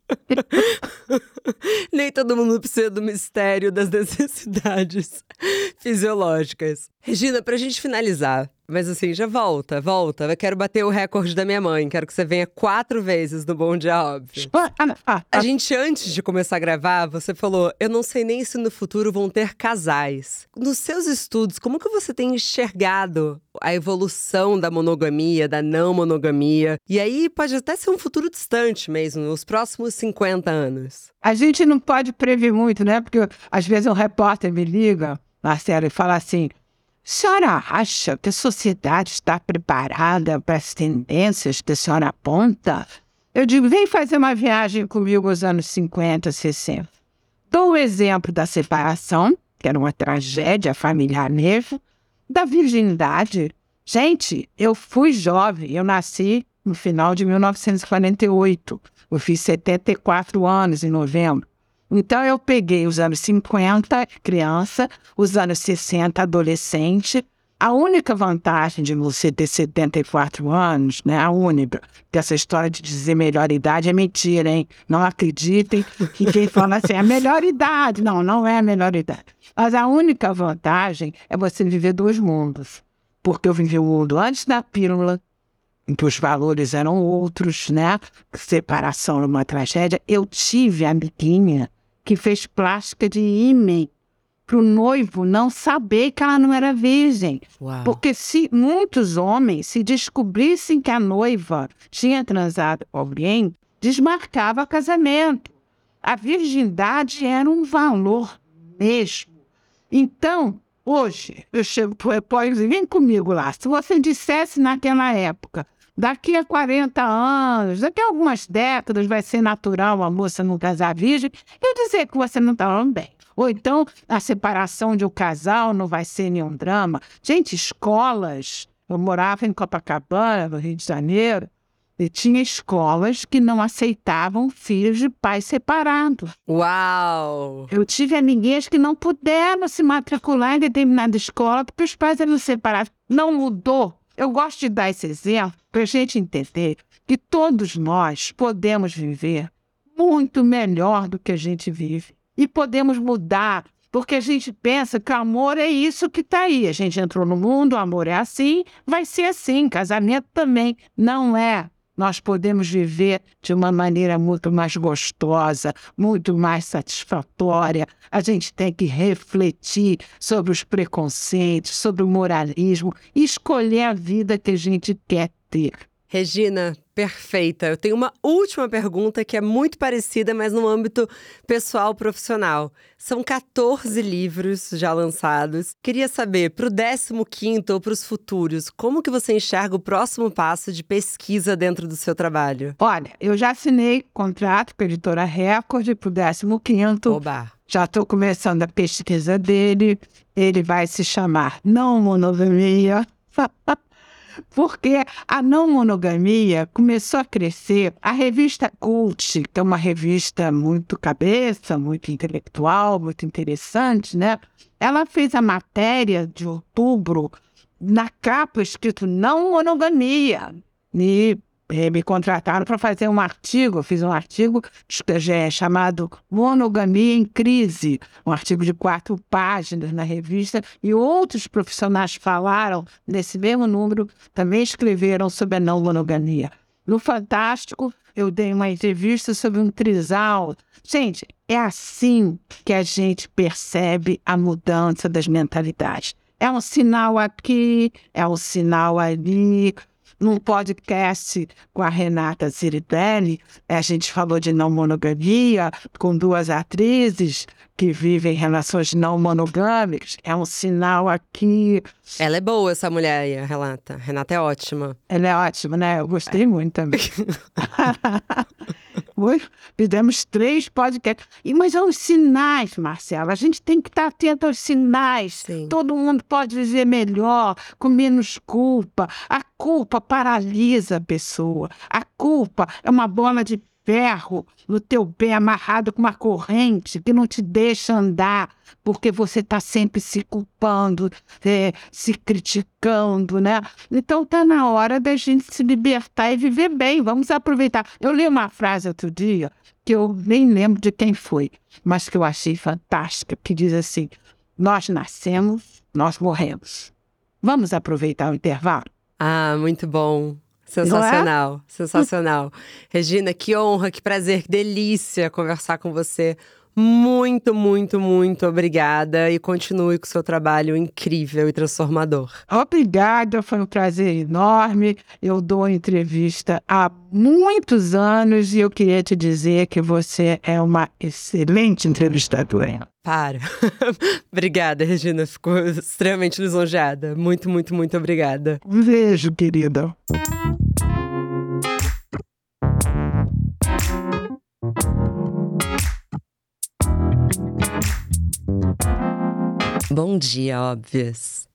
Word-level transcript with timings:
Nem 1.93 2.13
todo 2.13 2.37
mundo 2.37 2.61
precisa 2.61 2.91
do 2.91 3.01
mistério 3.03 3.73
das 3.73 3.89
necessidades 3.89 5.25
fisiológicas. 5.79 6.91
Regina, 7.01 7.43
pra 7.43 7.57
gente 7.57 7.81
finalizar, 7.81 8.51
mas 8.67 8.89
assim, 8.89 9.13
já 9.13 9.27
volta, 9.27 9.81
volta. 9.81 10.25
Eu 10.25 10.37
quero 10.37 10.57
bater 10.57 10.85
o 10.85 10.89
recorde 10.89 11.35
da 11.35 11.45
minha 11.45 11.61
mãe. 11.61 11.89
Quero 11.89 12.07
que 12.07 12.15
você 12.15 12.25
venha 12.25 12.47
quatro 12.47 13.03
vezes 13.03 13.45
no 13.45 13.55
Bom 13.55 13.77
Dia 13.77 14.03
Óbvio. 14.03 14.51
Ah, 14.53 14.73
ah, 14.79 14.97
ah, 15.07 15.23
A 15.31 15.41
gente, 15.41 15.75
antes 15.75 16.13
de 16.13 16.23
começar 16.23 16.57
a 16.57 16.59
gravar, 16.59 17.07
você 17.07 17.35
falou: 17.35 17.73
eu 17.79 17.89
não 17.89 18.03
sei 18.03 18.25
nem 18.25 18.45
se 18.45 18.57
no 18.57 18.71
futuro 18.71 19.13
vão 19.13 19.29
ter 19.29 19.55
casais. 19.55 20.49
Nos 20.57 20.79
seus 20.79 21.07
estudos, 21.07 21.59
como 21.59 21.79
que 21.79 21.89
você 21.89 22.15
tem 22.15 22.35
enxergado 22.35 23.41
a 23.61 23.75
evolução 23.75 24.59
da 24.59 24.71
monogamia, 24.71 25.49
da 25.49 25.63
não 25.63 25.93
monogamia? 25.93 26.79
E 26.89 26.99
aí 26.99 27.29
pode 27.29 27.55
até 27.55 27.77
ser 27.77 27.91
um 27.91 27.99
futuro 27.99 28.31
distante 28.31 28.91
mesmo, 28.91 29.23
nos 29.23 29.45
próximos 29.45 29.95
50 29.95 30.51
anos. 30.51 31.13
A 31.23 31.35
gente 31.35 31.67
não 31.67 31.79
pode 31.79 32.13
prever 32.13 32.53
muito, 32.53 32.85
né? 32.85 33.01
Porque 33.01 33.19
às 33.51 33.67
vezes 33.67 33.87
um 33.87 33.93
repórter 33.93 34.53
me 34.53 34.65
liga, 34.65 35.19
Marcelo, 35.43 35.87
e 35.87 35.91
fala 35.91 36.17
assim: 36.17 36.49
senhora 37.05 37.63
acha 37.69 38.17
que 38.17 38.31
a 38.31 38.33
sociedade 38.33 39.11
está 39.11 39.39
preparada 39.39 40.41
para 40.41 40.57
as 40.57 40.73
tendências 40.73 41.61
que 41.61 41.73
a 41.73 41.77
senhora 41.77 42.09
aponta? 42.09 42.87
Eu 43.35 43.45
digo: 43.45 43.69
vem 43.69 43.87
fazer 43.87 44.17
uma 44.17 44.35
viagem 44.35 44.87
comigo 44.87 45.29
nos 45.29 45.45
anos 45.45 45.67
50, 45.67 46.33
60. 46.33 46.89
Dou 47.51 47.73
o 47.73 47.77
exemplo 47.77 48.33
da 48.33 48.47
separação, 48.47 49.37
que 49.59 49.69
era 49.69 49.79
uma 49.79 49.93
tragédia 49.93 50.73
familiar 50.75 51.31
mesmo, 51.31 51.81
da 52.29 52.45
virgindade. 52.45 53.51
Gente, 53.85 54.49
eu 54.57 54.75
fui 54.75 55.13
jovem, 55.13 55.73
eu 55.73 55.85
nasci 55.85 56.47
no 56.65 56.75
final 56.75 57.15
de 57.15 57.25
1948. 57.25 58.81
Eu 59.11 59.19
fiz 59.19 59.41
74 59.43 60.47
anos 60.47 60.83
em 60.83 60.91
novembro. 60.91 61.47
Então 61.97 62.25
eu 62.25 62.37
peguei 62.41 62.89
os 62.89 62.99
anos 62.99 63.21
50, 63.21 64.05
criança, 64.21 64.89
os 65.17 65.37
anos 65.37 65.61
60, 65.61 66.21
adolescente. 66.21 67.25
A 67.61 67.73
única 67.73 68.17
vantagem 68.17 68.83
de 68.83 68.97
você 68.97 69.31
ter 69.31 69.47
74 69.47 70.51
anos, 70.51 71.01
né, 71.05 71.17
a 71.17 71.31
única, 71.31 71.81
que 72.11 72.19
essa 72.19 72.35
história 72.35 72.69
de 72.69 72.83
dizer 72.83 73.15
melhor 73.15 73.53
idade 73.53 73.89
é 73.89 73.93
mentira, 73.93 74.51
hein? 74.51 74.67
Não 74.89 75.05
acreditem 75.05 75.85
que 76.15 76.33
quem 76.33 76.49
fala 76.49 76.77
assim, 76.79 76.95
é 76.95 76.99
a 76.99 77.03
melhor 77.05 77.45
idade. 77.45 78.03
Não, 78.03 78.25
não 78.25 78.45
é 78.45 78.59
a 78.59 78.63
melhor 78.63 78.97
idade. 78.97 79.27
Mas 79.55 79.73
a 79.73 79.87
única 79.87 80.35
vantagem 80.35 81.15
é 81.31 81.37
você 81.37 81.63
viver 81.63 81.93
dois 81.93 82.19
mundos. 82.19 82.83
Porque 83.23 83.49
eu 83.49 83.55
vivi 83.55 83.79
o 83.79 83.85
mundo 83.85 84.19
antes 84.19 84.45
da 84.47 84.65
pílula, 84.65 85.21
em 85.87 85.95
que 85.95 86.05
os 86.05 86.19
valores 86.19 86.75
eram 86.75 86.97
outros, 86.97 87.71
né? 87.71 88.01
Separação 88.33 89.19
era 89.19 89.27
uma 89.27 89.45
tragédia. 89.45 90.03
Eu 90.09 90.27
tive 90.27 90.85
amiguinha 90.85 91.71
que 92.05 92.17
fez 92.17 92.47
plástica 92.47 93.09
de 93.09 93.21
ímã 93.21 93.89
para 94.47 94.59
o 94.59 94.63
noivo 94.63 95.25
não 95.25 95.49
saber 95.49 96.11
que 96.11 96.23
ela 96.23 96.39
não 96.39 96.53
era 96.53 96.73
virgem. 96.73 97.41
Uau. 97.61 97.83
Porque 97.85 98.13
se 98.13 98.49
muitos 98.53 99.17
homens 99.17 99.67
se 99.67 99.83
descobrissem 99.83 100.81
que 100.81 100.91
a 100.91 101.01
noiva 101.01 101.69
tinha 101.91 102.23
transado 102.25 102.87
com 102.93 102.99
alguém, 102.99 103.55
desmarcava 103.81 104.67
casamento. 104.67 105.51
A 106.03 106.15
virgindade 106.17 107.25
era 107.25 107.49
um 107.49 107.65
valor 107.65 108.39
mesmo. 108.79 109.33
Então, 109.91 110.61
hoje, 110.85 111.47
eu 111.51 111.65
chego 111.65 111.95
para 111.95 112.09
o 112.09 112.11
repórter 112.11 112.53
e 112.53 112.57
digo, 112.57 112.69
vem 112.69 112.85
comigo 112.85 113.33
lá. 113.33 113.51
Se 113.53 113.67
você 113.67 113.99
dissesse 113.99 114.61
naquela 114.61 115.13
época, 115.15 115.67
daqui 115.97 116.37
a 116.37 116.45
40 116.45 117.03
anos, 117.03 117.81
daqui 117.81 118.01
a 118.01 118.07
algumas 118.07 118.47
décadas 118.47 119.07
vai 119.07 119.23
ser 119.23 119.41
natural 119.41 120.03
a 120.03 120.11
moça 120.11 120.43
não 120.43 120.59
casar 120.59 120.95
virgem, 120.95 121.31
eu 121.63 121.75
dizer 121.75 122.07
que 122.07 122.17
você 122.17 122.41
não 122.41 122.53
está 122.53 122.85
bem. 122.85 123.11
Ou 123.37 123.49
então 123.49 123.85
a 124.09 124.21
separação 124.21 124.97
de 124.97 125.05
um 125.05 125.11
casal 125.11 125.75
não 125.75 125.87
vai 125.87 126.05
ser 126.05 126.31
nenhum 126.31 126.55
drama. 126.55 127.01
Gente, 127.23 127.55
escolas. 127.55 128.69
Eu 128.89 128.99
morava 128.99 129.47
em 129.47 129.53
Copacabana, 129.53 130.49
no 130.49 130.59
Rio 130.59 130.77
de 130.77 130.85
Janeiro, 130.85 131.49
e 131.99 132.09
tinha 132.09 132.43
escolas 132.43 133.25
que 133.25 133.41
não 133.41 133.63
aceitavam 133.63 134.51
filhos 134.51 134.99
de 134.99 135.09
pais 135.09 135.45
separados. 135.45 136.33
Uau! 136.49 137.67
Eu 137.71 137.85
tive 137.85 138.17
amiguinhas 138.17 138.69
que 138.69 138.79
não 138.79 138.95
puderam 138.95 139.67
se 139.69 139.83
matricular 139.83 140.57
em 140.57 140.61
determinada 140.61 141.17
escola 141.17 141.65
porque 141.65 141.85
os 141.85 141.97
pais 141.97 142.21
eram 142.21 142.37
separados. 142.39 142.93
Não 143.09 143.33
mudou. 143.33 143.99
Eu 144.17 144.31
gosto 144.31 144.61
de 144.61 144.69
dar 144.69 144.91
esse 144.91 145.07
exemplo 145.07 145.59
para 145.73 145.83
a 145.83 145.87
gente 145.87 146.19
entender 146.19 146.77
que 147.07 147.19
todos 147.19 147.77
nós 147.77 148.33
podemos 148.33 148.95
viver 148.95 149.51
muito 149.97 150.45
melhor 150.45 151.09
do 151.09 151.19
que 151.19 151.33
a 151.33 151.37
gente 151.37 151.71
vive. 151.71 152.15
E 152.37 152.49
podemos 152.49 152.99
mudar, 152.99 153.65
porque 153.91 154.17
a 154.17 154.21
gente 154.21 154.53
pensa 154.53 154.99
que 154.99 155.13
o 155.13 155.17
amor 155.17 155.59
é 155.59 155.67
isso 155.67 156.11
que 156.11 156.21
está 156.21 156.43
aí. 156.43 156.67
A 156.67 156.73
gente 156.73 156.99
entrou 156.99 157.25
no 157.27 157.37
mundo, 157.37 157.75
o 157.75 157.79
amor 157.79 158.07
é 158.07 158.15
assim, 158.15 158.65
vai 158.87 159.05
ser 159.05 159.25
assim. 159.25 159.69
Casamento 159.69 160.27
também 160.33 160.77
não 160.97 161.37
é. 161.37 161.71
Nós 161.97 162.19
podemos 162.19 162.69
viver 162.69 163.23
de 163.41 163.55
uma 163.55 163.71
maneira 163.71 164.19
muito 164.19 164.51
mais 164.51 164.77
gostosa, 164.77 165.73
muito 165.97 166.37
mais 166.37 166.65
satisfatória. 166.65 167.87
A 168.11 168.21
gente 168.21 168.53
tem 168.53 168.73
que 168.73 168.85
refletir 168.85 169.99
sobre 170.19 170.51
os 170.51 170.65
preconceitos, 170.65 171.77
sobre 171.77 172.03
o 172.03 172.07
moralismo 172.07 172.93
escolher 173.15 173.85
a 173.85 173.93
vida 173.95 174.39
que 174.39 174.51
a 174.51 174.57
gente 174.57 174.99
quer 175.07 175.31
ter. 175.49 175.73
Regina, 176.15 176.77
perfeita. 176.95 177.67
Eu 177.67 177.77
tenho 177.77 177.97
uma 177.97 178.13
última 178.23 178.69
pergunta 178.69 179.25
que 179.25 179.37
é 179.37 179.41
muito 179.41 179.77
parecida, 179.77 180.33
mas 180.33 180.53
no 180.53 180.69
âmbito 180.69 181.09
pessoal 181.45 181.93
profissional. 181.93 182.73
São 182.97 183.21
14 183.21 184.01
livros 184.01 184.71
já 184.75 184.93
lançados. 184.93 185.75
Queria 185.83 186.07
saber, 186.07 186.51
para 186.51 186.69
o 186.69 187.25
15 187.25 187.65
ou 187.69 187.81
para 187.81 187.93
os 187.93 188.05
futuros, 188.05 188.71
como 188.71 189.03
que 189.03 189.11
você 189.11 189.35
enxerga 189.35 189.75
o 189.75 189.81
próximo 189.81 190.31
passo 190.31 190.73
de 190.73 190.85
pesquisa 190.85 191.57
dentro 191.57 191.89
do 191.89 191.97
seu 191.97 192.15
trabalho? 192.15 192.77
Olha, 192.79 193.11
eu 193.21 193.37
já 193.37 193.51
assinei 193.51 194.05
contrato 194.15 194.73
com 194.77 194.85
a 194.85 194.87
editora 194.87 195.25
Record 195.25 195.97
para 195.97 196.09
o 196.09 196.61
15 196.61 197.09
Oba! 197.09 197.51
Já 197.67 197.87
estou 197.87 198.07
começando 198.07 198.63
a 198.63 198.69
pesquisa 198.69 199.37
dele. 199.37 199.99
Ele 200.37 200.63
vai 200.63 200.87
se 200.87 201.05
chamar 201.05 201.59
Não 201.65 202.01
Monogamia. 202.01 203.05
Porque 204.51 205.05
a 205.27 205.43
não 205.43 205.71
monogamia 205.71 206.69
começou 206.73 207.21
a 207.21 207.25
crescer. 207.25 207.95
A 208.01 208.13
revista 208.13 208.73
Cult, 208.79 209.43
que 209.53 209.61
é 209.61 209.63
uma 209.63 209.77
revista 209.77 210.51
muito 210.51 210.99
cabeça, 210.99 211.79
muito 211.79 212.11
intelectual, 212.11 212.99
muito 212.99 213.25
interessante, 213.25 214.17
né? 214.17 214.39
Ela 214.79 215.07
fez 215.07 215.35
a 215.35 215.43
matéria 215.43 216.27
de 216.27 216.47
outubro 216.47 217.31
na 217.81 218.09
capa 218.09 218.63
escrito 218.63 219.07
não 219.07 219.53
monogamia. 219.53 220.55
E 220.95 221.37
me 221.69 222.03
contrataram 222.03 222.65
para 222.65 222.77
fazer 222.77 223.09
um 223.09 223.19
artigo, 223.19 223.79
eu 223.79 223.83
fiz 223.83 224.03
um 224.03 224.13
artigo 224.13 224.63
é, 225.31 225.51
chamado 225.51 226.11
Monogamia 226.31 227.15
em 227.15 227.25
Crise, 227.25 227.99
um 228.25 228.33
artigo 228.33 228.65
de 228.65 228.75
quatro 228.75 229.19
páginas 229.31 229.93
na 229.93 230.03
revista, 230.03 230.63
e 230.83 230.93
outros 230.93 231.47
profissionais 231.47 232.15
falaram 232.17 232.85
nesse 233.07 233.39
mesmo 233.39 233.67
número, 233.67 234.09
também 234.35 234.63
escreveram 234.63 235.31
sobre 235.31 235.57
a 235.57 235.61
não 235.61 235.81
monogamia. 235.81 236.51
No 236.87 236.99
Fantástico, 236.99 237.93
eu 238.15 238.31
dei 238.31 238.53
uma 238.53 238.69
entrevista 238.69 239.33
sobre 239.33 239.59
um 239.59 239.71
trisal. 239.71 240.55
Gente, 240.87 241.27
é 241.49 241.57
assim 241.57 242.39
que 242.65 242.73
a 242.73 242.83
gente 242.83 243.29
percebe 243.29 244.21
a 244.25 244.37
mudança 244.37 245.09
das 245.09 245.27
mentalidades. 245.27 246.15
É 246.39 246.51
um 246.51 246.61
sinal 246.61 247.19
aqui, 247.19 247.91
é 248.13 248.27
um 248.29 248.37
sinal 248.37 248.99
ali 248.99 249.75
num 250.19 250.39
podcast 250.39 251.47
com 251.73 251.83
a 251.83 251.89
Renata 251.89 252.51
Ciritelli, 252.51 253.41
a 253.69 253.81
gente 253.81 254.13
falou 254.13 254.41
de 254.41 254.53
não 254.53 254.71
monogamia, 254.71 255.71
com 255.99 256.17
duas 256.17 256.51
atrizes 256.51 257.47
que 257.77 257.93
vivem 257.93 258.35
relações 258.35 258.95
não 258.95 259.19
monogâmicas. 259.19 260.17
É 260.23 260.35
um 260.35 260.45
sinal 260.45 261.09
aqui. 261.09 261.83
Ela 262.19 262.37
é 262.37 262.41
boa, 262.41 262.71
essa 262.71 262.89
mulher 262.89 263.23
aí, 263.23 263.37
a 263.37 263.45
Renata. 263.45 263.97
Renata 263.97 264.35
é 264.35 264.41
ótima. 264.41 264.97
Ela 265.09 265.29
é 265.29 265.37
ótima, 265.37 265.77
né? 265.77 266.01
Eu 266.01 266.07
gostei 266.07 266.47
muito 266.47 266.73
também. 266.75 267.01
Fizemos 269.77 270.25
três 270.25 270.69
podcasts. 270.69 271.27
E, 271.45 271.55
mas 271.55 271.73
são 271.73 271.89
os 271.89 271.97
sinais, 271.97 272.77
Marcela. 272.77 273.33
A 273.33 273.37
gente 273.37 273.63
tem 273.63 273.81
que 273.81 273.89
estar 273.89 274.07
atento 274.07 274.47
aos 274.47 274.59
sinais. 274.59 275.35
Sim. 275.47 275.69
Todo 275.69 275.95
mundo 275.95 276.25
pode 276.25 276.57
viver 276.57 276.85
melhor, 276.85 277.55
com 277.79 277.89
menos 277.89 278.39
culpa. 278.45 279.09
A 279.29 279.43
culpa 279.57 280.01
paralisa 280.01 280.97
a 280.97 281.01
pessoa. 281.01 281.69
A 281.89 282.05
culpa 282.17 282.67
é 282.83 282.91
uma 282.91 283.07
bola 283.07 283.45
de 283.45 283.61
ferro 283.85 284.47
no 284.67 284.81
teu 284.81 285.07
pé 285.07 285.35
amarrado 285.35 285.93
com 285.93 286.01
uma 286.01 286.15
corrente 286.15 287.01
que 287.01 287.13
não 287.13 287.27
te 287.27 287.43
deixa 287.43 287.95
andar, 287.95 288.49
porque 288.83 289.13
você 289.13 289.41
está 289.41 289.61
sempre 289.61 290.01
se 290.01 290.23
culpando, 290.23 291.11
é, 291.45 291.73
se 291.93 292.15
criticando, 292.15 293.41
né? 293.41 293.61
Então 293.91 294.23
está 294.23 294.45
na 294.45 294.69
hora 294.69 294.99
da 294.99 295.15
gente 295.17 295.45
se 295.53 295.63
libertar 295.63 296.33
e 296.33 296.37
viver 296.37 296.71
bem. 296.71 297.03
Vamos 297.03 297.31
aproveitar. 297.31 297.87
Eu 298.01 298.13
li 298.13 298.27
uma 298.27 298.49
frase 298.49 298.89
outro 298.89 299.11
dia 299.11 299.53
que 299.85 299.95
eu 299.95 300.15
nem 300.27 300.51
lembro 300.51 300.81
de 300.81 300.91
quem 300.91 301.13
foi, 301.13 301.51
mas 301.85 302.09
que 302.09 302.17
eu 302.17 302.25
achei 302.25 302.57
fantástica, 302.57 303.37
que 303.43 303.55
diz 303.55 303.73
assim: 303.73 304.09
nós 304.57 304.89
nascemos, 304.89 305.83
nós 305.93 306.19
morremos. 306.19 306.93
Vamos 307.43 307.75
aproveitar 307.75 308.33
o 308.33 308.35
intervalo? 308.35 308.87
Ah, 309.19 309.57
muito 309.59 309.87
bom. 309.87 310.37
Sensacional, 310.75 311.57
é? 311.57 311.73
sensacional. 311.73 312.53
Regina, 312.91 313.33
que 313.33 313.57
honra, 313.57 313.91
que 313.91 314.03
prazer, 314.03 314.43
que 314.43 314.49
delícia 314.49 315.31
conversar 315.31 315.79
com 315.79 315.93
você. 315.93 316.37
Muito, 316.77 317.55
muito, 317.55 318.01
muito 318.01 318.47
obrigada 318.47 319.31
e 319.31 319.39
continue 319.39 319.97
com 319.97 320.07
o 320.07 320.09
seu 320.09 320.25
trabalho 320.25 320.77
incrível 320.77 321.49
e 321.49 321.53
transformador. 321.53 322.33
Obrigada, 322.51 323.43
foi 323.43 323.61
um 323.61 323.67
prazer 323.67 324.23
enorme. 324.23 324.97
Eu 325.23 325.41
dou 325.41 325.69
entrevista 325.69 326.61
há 326.67 326.91
muitos 327.13 327.95
anos 327.95 328.55
e 328.55 328.59
eu 328.59 328.71
queria 328.71 329.05
te 329.05 329.15
dizer 329.15 329.69
que 329.69 329.81
você 329.81 330.41
é 330.43 330.61
uma 330.61 330.89
excelente 330.99 331.87
entrevistadora. 331.87 332.89
Para. 333.05 333.39
obrigada, 334.33 334.85
Regina. 334.85 335.27
Ficou 335.27 335.57
extremamente 335.59 336.41
lisonjeada. 336.41 337.15
Muito, 337.15 337.49
muito, 337.49 337.73
muito 337.73 337.97
obrigada. 337.97 338.59
Um 338.67 338.83
beijo, 338.83 339.31
querida. 339.31 339.95
Bom 349.95 350.19
dia, 350.19 350.61
óbvias. 350.61 351.49